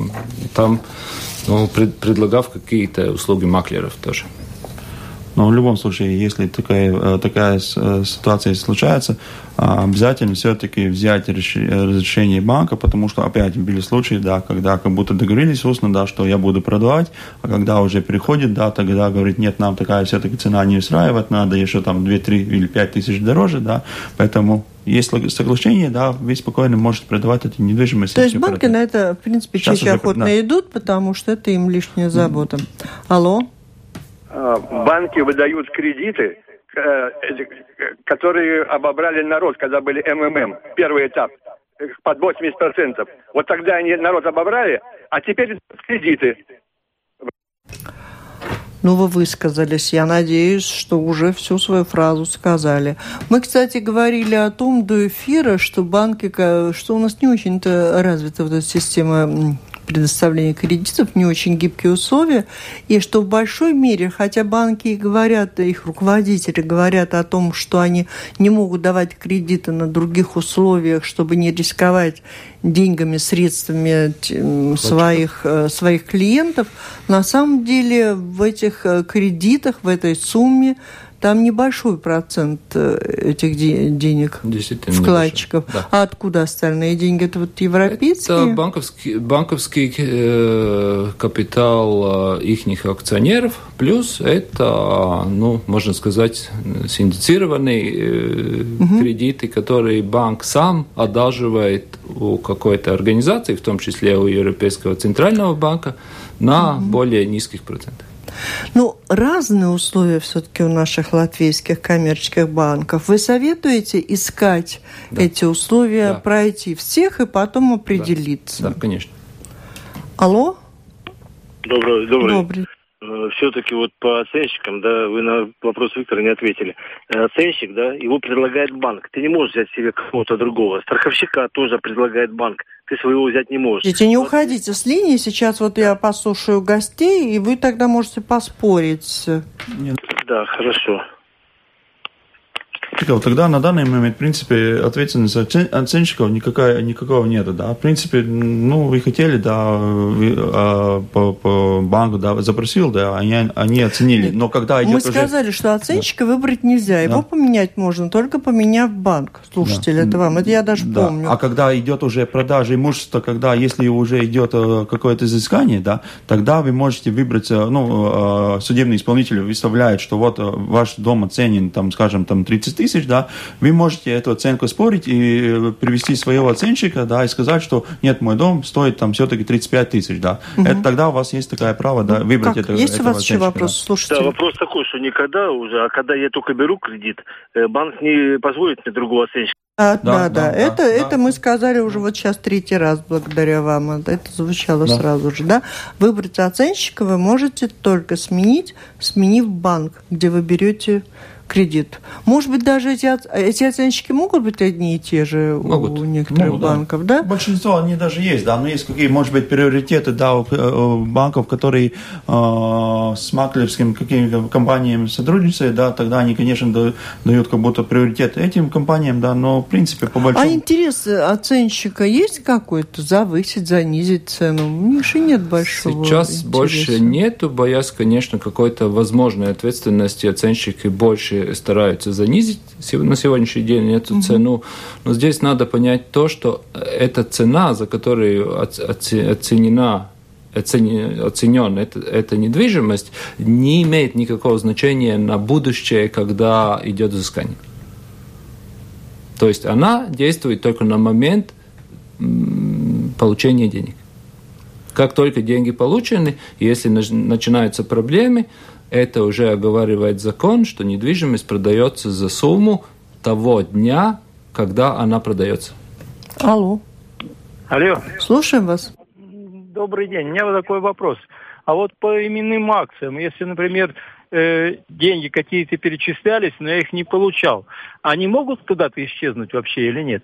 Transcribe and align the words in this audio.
там, 0.53 0.81
ну, 1.47 1.67
пред, 1.67 1.95
предлагав 1.95 2.49
какие-то 2.49 3.11
услуги 3.11 3.45
маклеров 3.45 3.93
тоже. 3.95 4.25
Но 5.35 5.47
в 5.47 5.53
любом 5.53 5.77
случае, 5.77 6.19
если 6.19 6.47
такая, 6.47 7.17
такая 7.17 7.59
ситуация 7.59 8.53
случается, 8.53 9.17
обязательно 9.55 10.33
все-таки 10.35 10.87
взять 10.87 11.29
разрешение 11.29 12.41
банка, 12.41 12.75
потому 12.75 13.09
что, 13.09 13.23
опять, 13.23 13.57
были 13.57 13.79
случаи, 13.81 14.15
да, 14.15 14.41
когда 14.41 14.77
как 14.77 14.93
будто 14.93 15.13
договорились 15.13 15.65
устно, 15.65 15.91
да, 15.93 16.07
что 16.07 16.25
я 16.25 16.37
буду 16.37 16.61
продавать, 16.61 17.11
а 17.41 17.47
когда 17.47 17.81
уже 17.81 18.01
приходит, 18.01 18.53
да, 18.53 18.71
тогда 18.71 19.09
говорит, 19.09 19.37
нет, 19.37 19.59
нам 19.59 19.75
такая 19.75 20.05
все-таки 20.05 20.37
цена 20.37 20.63
не 20.65 20.77
устраивает, 20.77 21.31
надо 21.31 21.55
еще 21.55 21.81
там 21.81 22.05
2, 22.05 22.17
3 22.17 22.41
или 22.41 22.67
5 22.67 22.91
тысяч 22.91 23.21
дороже, 23.21 23.59
да, 23.59 23.83
поэтому 24.17 24.65
есть 24.85 25.11
соглашение, 25.31 25.89
да, 25.89 26.11
вы 26.11 26.35
спокойно 26.35 26.77
можете 26.77 27.05
продавать 27.05 27.45
эту 27.45 27.61
недвижимость. 27.63 28.15
То 28.15 28.23
есть 28.23 28.35
банки 28.35 28.65
на 28.65 28.83
это, 28.83 29.15
в 29.19 29.23
принципе, 29.23 29.59
чаще 29.59 29.91
охотно 29.91 30.25
да. 30.25 30.39
идут, 30.39 30.71
потому 30.71 31.13
что 31.13 31.31
это 31.31 31.51
им 31.51 31.69
лишняя 31.69 32.09
забота. 32.09 32.57
Алло? 33.07 33.41
А, 34.33 34.57
банки 34.57 35.19
выдают 35.19 35.69
кредиты, 35.69 36.39
э, 36.75 37.11
которые 38.03 38.63
обобрали 38.63 39.21
народ, 39.21 39.57
когда 39.57 39.79
были 39.79 40.01
МММ, 40.01 40.57
первый 40.75 41.07
этап, 41.07 41.31
под 42.01 42.19
80%. 42.19 43.07
Вот 43.33 43.45
тогда 43.45 43.75
они 43.75 43.95
народ 43.95 44.25
обобрали, 44.25 44.81
а 45.11 45.21
теперь 45.21 45.59
кредиты. 45.85 46.37
Ну, 48.81 48.95
вы 48.95 49.07
высказались. 49.07 49.93
Я 49.93 50.05
надеюсь, 50.05 50.65
что 50.65 50.99
уже 50.99 51.31
всю 51.31 51.57
свою 51.59 51.85
фразу 51.85 52.25
сказали. 52.25 52.97
Мы, 53.29 53.39
кстати, 53.39 53.77
говорили 53.77 54.35
о 54.35 54.49
том 54.51 54.85
до 54.85 55.07
эфира, 55.07 55.57
что 55.57 55.83
банки, 55.83 56.29
что 56.73 56.95
у 56.95 56.99
нас 56.99 57.21
не 57.21 57.27
очень-то 57.27 58.01
развита 58.03 58.43
вот 58.43 58.51
эта 58.51 58.61
система 58.61 59.57
предоставления 59.85 60.53
кредитов, 60.53 61.15
не 61.15 61.25
очень 61.25 61.57
гибкие 61.57 61.93
условия, 61.93 62.45
и 62.87 62.99
что 62.99 63.21
в 63.21 63.27
большой 63.27 63.73
мере, 63.73 64.09
хотя 64.09 64.43
банки 64.43 64.89
и 64.89 64.95
говорят, 64.95 65.59
их 65.59 65.85
руководители 65.85 66.61
говорят 66.61 67.13
о 67.13 67.23
том, 67.23 67.53
что 67.53 67.79
они 67.79 68.07
не 68.39 68.49
могут 68.49 68.81
давать 68.81 69.15
кредиты 69.15 69.71
на 69.71 69.87
других 69.87 70.35
условиях, 70.35 71.03
чтобы 71.03 71.35
не 71.35 71.51
рисковать 71.51 72.21
деньгами, 72.63 73.17
средствами 73.17 74.13
своих, 74.77 75.41
э, 75.43 75.67
своих 75.69 76.05
клиентов, 76.05 76.67
на 77.07 77.23
самом 77.23 77.65
деле 77.65 78.13
в 78.13 78.41
этих 78.41 78.85
э, 78.85 79.03
кредитах, 79.03 79.79
в 79.83 79.87
этой 79.87 80.15
сумме 80.15 80.77
там 81.23 81.41
небольшой 81.41 81.97
процент 81.97 82.59
э, 82.73 83.29
этих 83.29 83.55
денег 83.55 84.41
вкладчиков. 84.87 85.63
Да. 85.71 85.87
А 85.89 86.01
откуда 86.01 86.41
остальные 86.41 86.97
деньги? 86.97 87.23
Это 87.23 87.39
вот 87.39 87.61
европейские? 87.61 88.43
Это 88.43 88.53
банковский, 88.53 89.17
банковский 89.19 89.93
э, 89.97 91.11
капитал 91.17 92.39
э, 92.41 92.43
их 92.43 92.85
акционеров, 92.85 93.53
плюс 93.77 94.19
это, 94.19 95.23
ну, 95.29 95.61
можно 95.65 95.93
сказать, 95.93 96.49
синдицированные 96.89 97.93
э, 97.93 98.65
угу. 98.81 98.99
кредиты, 98.99 99.47
которые 99.47 100.03
банк 100.03 100.43
сам 100.43 100.87
одалживает 100.95 101.85
у 102.17 102.37
какой-то 102.37 102.93
организации, 102.93 103.55
в 103.55 103.61
том 103.61 103.79
числе 103.79 104.17
у 104.17 104.27
Европейского 104.27 104.95
центрального 104.95 105.55
банка, 105.55 105.95
на 106.41 106.75
угу. 106.75 106.83
более 106.83 107.25
низких 107.25 107.61
процентах. 107.61 108.07
Ну, 108.75 108.95
разные 109.09 109.69
условия 109.69 110.19
все-таки 110.19 110.63
у 110.63 110.69
наших 110.69 111.13
латвийских 111.13 111.81
коммерческих 111.81 112.49
банков. 112.49 113.07
Вы 113.07 113.17
советуете 113.17 114.03
искать 114.07 114.81
да. 115.11 115.23
эти 115.23 115.45
условия, 115.45 116.13
да. 116.13 116.19
пройти 116.19 116.75
всех 116.75 117.19
и 117.19 117.25
потом 117.25 117.73
определиться? 117.73 118.63
Да, 118.63 118.69
да 118.69 118.79
конечно. 118.79 119.11
Алло? 120.17 120.57
Добрый. 121.63 122.07
Добрый. 122.07 122.33
добрый. 122.33 122.65
Э, 123.03 123.29
все-таки 123.35 123.75
вот 123.75 123.91
по 123.99 124.21
оценщикам, 124.21 124.81
да, 124.81 125.07
вы 125.07 125.21
на 125.21 125.51
вопрос 125.61 125.95
Виктора 125.95 126.21
не 126.21 126.29
ответили. 126.29 126.75
Э, 127.09 127.25
оценщик, 127.25 127.73
да, 127.73 127.93
его 127.93 128.19
предлагает 128.19 128.71
банк. 128.71 129.09
Ты 129.11 129.21
не 129.21 129.27
можешь 129.27 129.53
взять 129.53 129.69
себе 129.71 129.91
какого-то 129.91 130.37
другого. 130.37 130.81
Страховщика 130.81 131.49
тоже 131.51 131.79
предлагает 131.79 132.31
банк. 132.31 132.63
Ты 132.93 132.99
своего 132.99 133.23
взять 133.23 133.49
не 133.49 133.57
можешь. 133.57 133.83
Дети, 133.85 134.03
не 134.03 134.17
вот. 134.17 134.27
уходите 134.27 134.71
с 134.71 134.85
линии. 134.85 135.17
Сейчас 135.17 135.59
вот 135.59 135.79
я 135.79 135.95
послушаю 135.95 136.61
гостей, 136.61 137.33
и 137.35 137.39
вы 137.39 137.57
тогда 137.57 137.87
можете 137.87 138.21
поспорить. 138.21 139.25
Нет. 139.79 139.97
Да, 140.27 140.45
хорошо. 140.45 141.01
Тогда 143.23 143.47
на 143.47 143.59
данный 143.59 143.85
момент, 143.85 144.15
в 144.15 144.19
принципе, 144.19 144.75
ответственность 144.83 145.35
оценщиков 145.35 146.29
никакая, 146.29 146.81
никакого 146.81 147.25
нет, 147.25 147.53
да. 147.55 147.73
В 147.73 147.79
принципе, 147.79 148.21
ну, 148.21 148.83
вы 148.83 149.01
хотели, 149.01 149.37
да, 149.37 149.53
а, 149.55 151.03
по, 151.11 151.33
по 151.33 151.81
банку, 151.81 152.17
да, 152.17 152.39
запросил, 152.41 152.91
да, 152.91 153.17
они, 153.17 153.49
они 153.55 153.81
оценили. 153.81 154.29
Но 154.29 154.49
когда 154.49 154.81
идет 154.83 154.93
Мы 154.93 154.99
уже... 154.99 155.11
сказали, 155.11 155.51
что 155.51 155.73
оценщика 155.73 156.25
да. 156.25 156.33
выбрать 156.33 156.63
нельзя, 156.63 157.01
его 157.01 157.17
да. 157.17 157.21
поменять 157.23 157.77
можно, 157.77 158.09
только 158.09 158.39
поменяв 158.39 158.91
банк. 158.91 159.41
Слушатель, 159.51 159.95
да. 159.95 160.03
это 160.03 160.17
вам, 160.17 160.37
это 160.37 160.49
я 160.49 160.61
даже 160.61 160.85
да. 160.85 161.07
помню. 161.07 161.31
А 161.31 161.37
когда 161.37 161.77
идет 161.77 162.03
уже 162.03 162.25
продажа 162.25 162.75
имущества, 162.75 163.19
когда, 163.21 163.53
если 163.53 163.87
уже 163.87 164.23
идет 164.25 164.51
э, 164.53 164.85
какое-то 164.89 165.25
изыскание, 165.25 165.79
да, 165.79 166.01
тогда 166.27 166.61
вы 166.61 166.71
можете 166.71 167.11
выбрать, 167.11 167.49
э, 167.49 167.65
ну, 167.65 168.57
э, 168.57 168.61
судебный 168.61 168.97
исполнитель 168.97 169.41
выставляет, 169.41 169.99
что 169.99 170.17
вот 170.17 170.35
ваш 170.37 170.95
дом 170.97 171.23
оценен, 171.23 171.69
там, 171.71 171.91
скажем, 171.91 172.25
там 172.25 172.45
30 172.45 172.82
тысяч, 172.83 173.07
да, 173.07 173.27
вы 173.61 173.71
можете 173.71 174.11
эту 174.11 174.31
оценку 174.31 174.67
спорить 174.67 175.07
и 175.07 175.69
э, 175.69 175.71
привести 175.71 176.15
своего 176.15 176.49
оценщика, 176.49 177.05
да, 177.05 177.23
и 177.23 177.27
сказать, 177.27 177.63
что 177.63 177.85
нет, 178.01 178.21
мой 178.21 178.35
дом 178.35 178.63
стоит 178.63 178.97
там 178.97 179.13
все-таки 179.13 179.43
35 179.43 179.89
тысяч, 179.89 180.19
да. 180.19 180.39
Угу. 180.57 180.67
Это 180.67 180.83
тогда 180.83 181.09
у 181.09 181.11
вас 181.11 181.33
есть 181.33 181.49
такое 181.49 181.73
право, 181.73 182.03
да, 182.03 182.19
выбрать 182.19 182.55
как? 182.55 182.65
это. 182.65 182.73
Есть 182.73 182.99
у 182.99 183.03
вас 183.03 183.21
еще 183.21 183.37
вопрос, 183.37 183.79
да. 183.79 183.85
слушайте. 183.85 184.15
Да, 184.15 184.21
вопрос 184.21 184.53
такой, 184.59 184.83
что 184.85 184.97
никогда 184.97 185.49
уже, 185.51 185.85
а 185.85 185.89
когда 185.89 186.13
я 186.15 186.29
только 186.29 186.53
беру 186.53 186.77
кредит, 186.77 187.17
э, 187.53 187.67
банк 187.67 188.01
не 188.01 188.37
позволит 188.39 188.79
мне 188.85 188.93
другого 188.93 189.25
оценщика. 189.25 189.53
Да, 189.75 189.99
да, 190.03 190.29
да. 190.29 190.29
да. 190.29 190.51
Это, 190.51 190.77
да, 190.77 190.87
это 190.87 191.17
мы 191.17 191.31
сказали 191.31 191.79
уже 191.79 191.97
вот 191.97 192.15
сейчас 192.15 192.37
третий 192.37 192.77
раз 192.77 193.03
благодаря 193.09 193.63
вам. 193.63 193.89
Это 193.91 194.29
звучало 194.29 194.85
да. 194.85 194.97
сразу 194.97 195.31
же, 195.31 195.43
да? 195.45 195.63
Выбрать 195.97 196.37
оценщика 196.37 197.03
вы 197.05 197.17
можете 197.17 197.67
только 197.67 198.15
сменить, 198.15 198.75
сменив 198.99 199.49
банк, 199.49 200.03
где 200.11 200.29
вы 200.29 200.41
берете 200.41 201.03
кредит. 201.53 201.99
Может 202.25 202.49
быть, 202.49 202.63
даже 202.63 202.93
эти, 202.93 203.07
эти 203.33 203.63
оценщики 203.63 204.11
могут 204.11 204.43
быть 204.43 204.61
одни 204.61 204.95
и 204.95 204.99
те 204.99 205.23
же 205.23 205.59
могут. 205.63 205.99
у 205.99 206.03
некоторых 206.03 206.53
могут, 206.53 206.61
банков, 206.61 207.05
да. 207.05 207.21
да? 207.21 207.23
Большинство 207.23 207.77
они 207.77 207.95
даже 207.95 208.21
есть, 208.21 208.43
да, 208.43 208.57
но 208.57 208.67
есть 208.67 208.85
какие, 208.85 209.07
может 209.07 209.31
быть, 209.31 209.49
приоритеты, 209.49 210.11
да, 210.11 210.35
у, 210.35 210.41
у 210.41 211.05
банков, 211.05 211.47
которые 211.47 211.91
э, 212.27 213.13
с 213.15 213.33
маклерскими 213.33 213.93
какими 213.93 214.47
компаниями 214.47 215.05
сотрудничают, 215.05 215.75
да, 215.75 215.91
тогда 215.91 216.19
они, 216.19 216.33
конечно, 216.33 216.73
дают, 216.73 216.95
дают 217.23 217.47
как 217.47 217.59
будто 217.59 217.83
приоритет 217.83 218.37
этим 218.37 218.71
компаниям, 218.71 219.21
да, 219.21 219.35
но, 219.35 219.61
в 219.61 219.67
принципе, 219.67 220.07
по 220.07 220.19
большому... 220.19 220.49
А 220.49 220.51
интерес 220.51 221.05
оценщика 221.05 222.03
есть 222.03 222.43
какой-то? 222.43 223.03
Завысить, 223.03 223.67
занизить 223.67 224.29
цену? 224.29 224.65
У 224.65 224.87
них 224.87 225.05
же 225.05 225.19
нет 225.19 225.41
большого 225.41 226.03
Сейчас 226.03 226.29
интереса. 226.29 226.47
больше 226.47 226.99
нету, 226.99 227.49
боясь, 227.49 227.91
конечно, 227.91 228.39
какой-то 228.39 228.89
возможной 228.89 229.51
ответственности 229.51 230.25
оценщики 230.25 230.87
больше 230.87 231.42
стараются 231.53 232.11
занизить 232.13 232.59
на 232.93 233.15
сегодняшний 233.15 233.63
день 233.63 233.91
эту 233.91 234.21
цену. 234.21 234.63
Но 235.03 235.13
здесь 235.13 235.41
надо 235.41 235.65
понять 235.65 236.11
то, 236.11 236.27
что 236.27 236.63
эта 236.73 237.23
цена, 237.23 237.73
за 237.73 237.85
которую 237.85 238.61
оценена 238.61 240.09
оценен 240.55 241.77
эта, 241.79 241.99
эта 241.99 242.37
недвижимость, 242.37 243.11
не 243.39 243.81
имеет 243.83 244.15
никакого 244.15 244.57
значения 244.59 245.17
на 245.17 245.37
будущее, 245.37 246.09
когда 246.09 246.79
идет 246.83 247.11
взыскание. 247.11 247.57
То 249.39 249.47
есть 249.47 249.65
она 249.65 250.07
действует 250.07 250.61
только 250.61 250.83
на 250.85 250.97
момент 250.97 251.53
получения 253.17 253.67
денег. 253.67 253.95
Как 254.93 255.13
только 255.13 255.41
деньги 255.41 255.71
получены, 255.71 256.37
если 256.59 256.87
начинаются 256.87 257.83
проблемы, 257.83 258.45
это 258.93 259.23
уже 259.23 259.49
оговаривает 259.49 260.21
закон, 260.21 260.65
что 260.65 260.83
недвижимость 260.83 261.47
продается 261.47 262.11
за 262.11 262.29
сумму 262.29 262.85
того 263.23 263.61
дня, 263.61 264.19
когда 264.53 264.97
она 264.97 265.19
продается. 265.19 265.73
Алло. 266.39 266.79
Алло. 267.69 267.97
Слушаем 268.19 268.67
вас. 268.67 268.93
Добрый 269.17 270.07
день. 270.07 270.27
У 270.27 270.31
меня 270.33 270.45
вот 270.45 270.61
такой 270.61 270.79
вопрос. 270.79 271.17
А 271.65 271.73
вот 271.73 271.91
по 271.99 272.23
именным 272.27 272.71
акциям, 272.71 273.17
если, 273.17 273.45
например, 273.45 273.95
э, 274.29 274.75
деньги 274.89 275.29
какие-то 275.29 275.75
перечислялись, 275.77 276.53
но 276.59 276.69
я 276.69 276.77
их 276.77 276.93
не 276.93 277.03
получал, 277.03 277.65
они 278.03 278.27
могут 278.27 278.61
куда-то 278.67 279.03
исчезнуть 279.03 279.53
вообще 279.53 279.87
или 279.87 280.03
нет? 280.03 280.23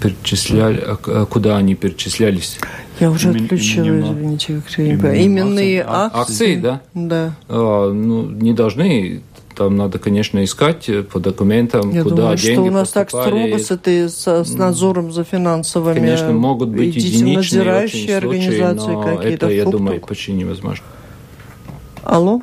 Перечисляли, 0.00 0.80
а, 0.80 0.98
а 1.06 1.26
куда 1.26 1.56
они 1.56 1.74
перечислялись? 1.74 2.58
Я 3.00 3.10
уже 3.10 3.30
отключила, 3.30 4.00
извините, 4.00 4.62
Именные 4.78 5.84
акции. 5.86 6.20
Акции, 6.20 6.56
да? 6.56 6.80
Да. 6.94 7.34
А, 7.48 7.92
ну, 7.92 8.30
не 8.30 8.52
должны 8.52 9.22
там 9.56 9.74
надо, 9.74 9.98
конечно, 9.98 10.44
искать 10.44 10.90
по 11.10 11.18
документам, 11.18 11.90
Я 11.90 12.02
куда 12.02 12.16
думаю, 12.16 12.36
деньги 12.36 12.52
что 12.52 12.62
у 12.62 12.70
нас 12.70 12.92
поступали. 12.92 13.24
так 13.24 13.26
строго 13.26 13.58
с, 13.58 13.70
этой, 13.70 14.08
с, 14.10 14.44
с 14.44 14.54
надзором 14.54 15.12
за 15.12 15.24
финансовыми. 15.24 15.94
Конечно, 15.94 16.32
могут 16.32 16.68
быть 16.68 16.94
единичные 16.94 17.84
очень 17.84 18.20
случаи, 18.20 18.74
но 18.74 19.20
это, 19.22 19.48
я 19.48 19.64
думаю, 19.64 20.00
почти 20.00 20.32
невозможно. 20.32 20.84
Алло. 22.04 22.42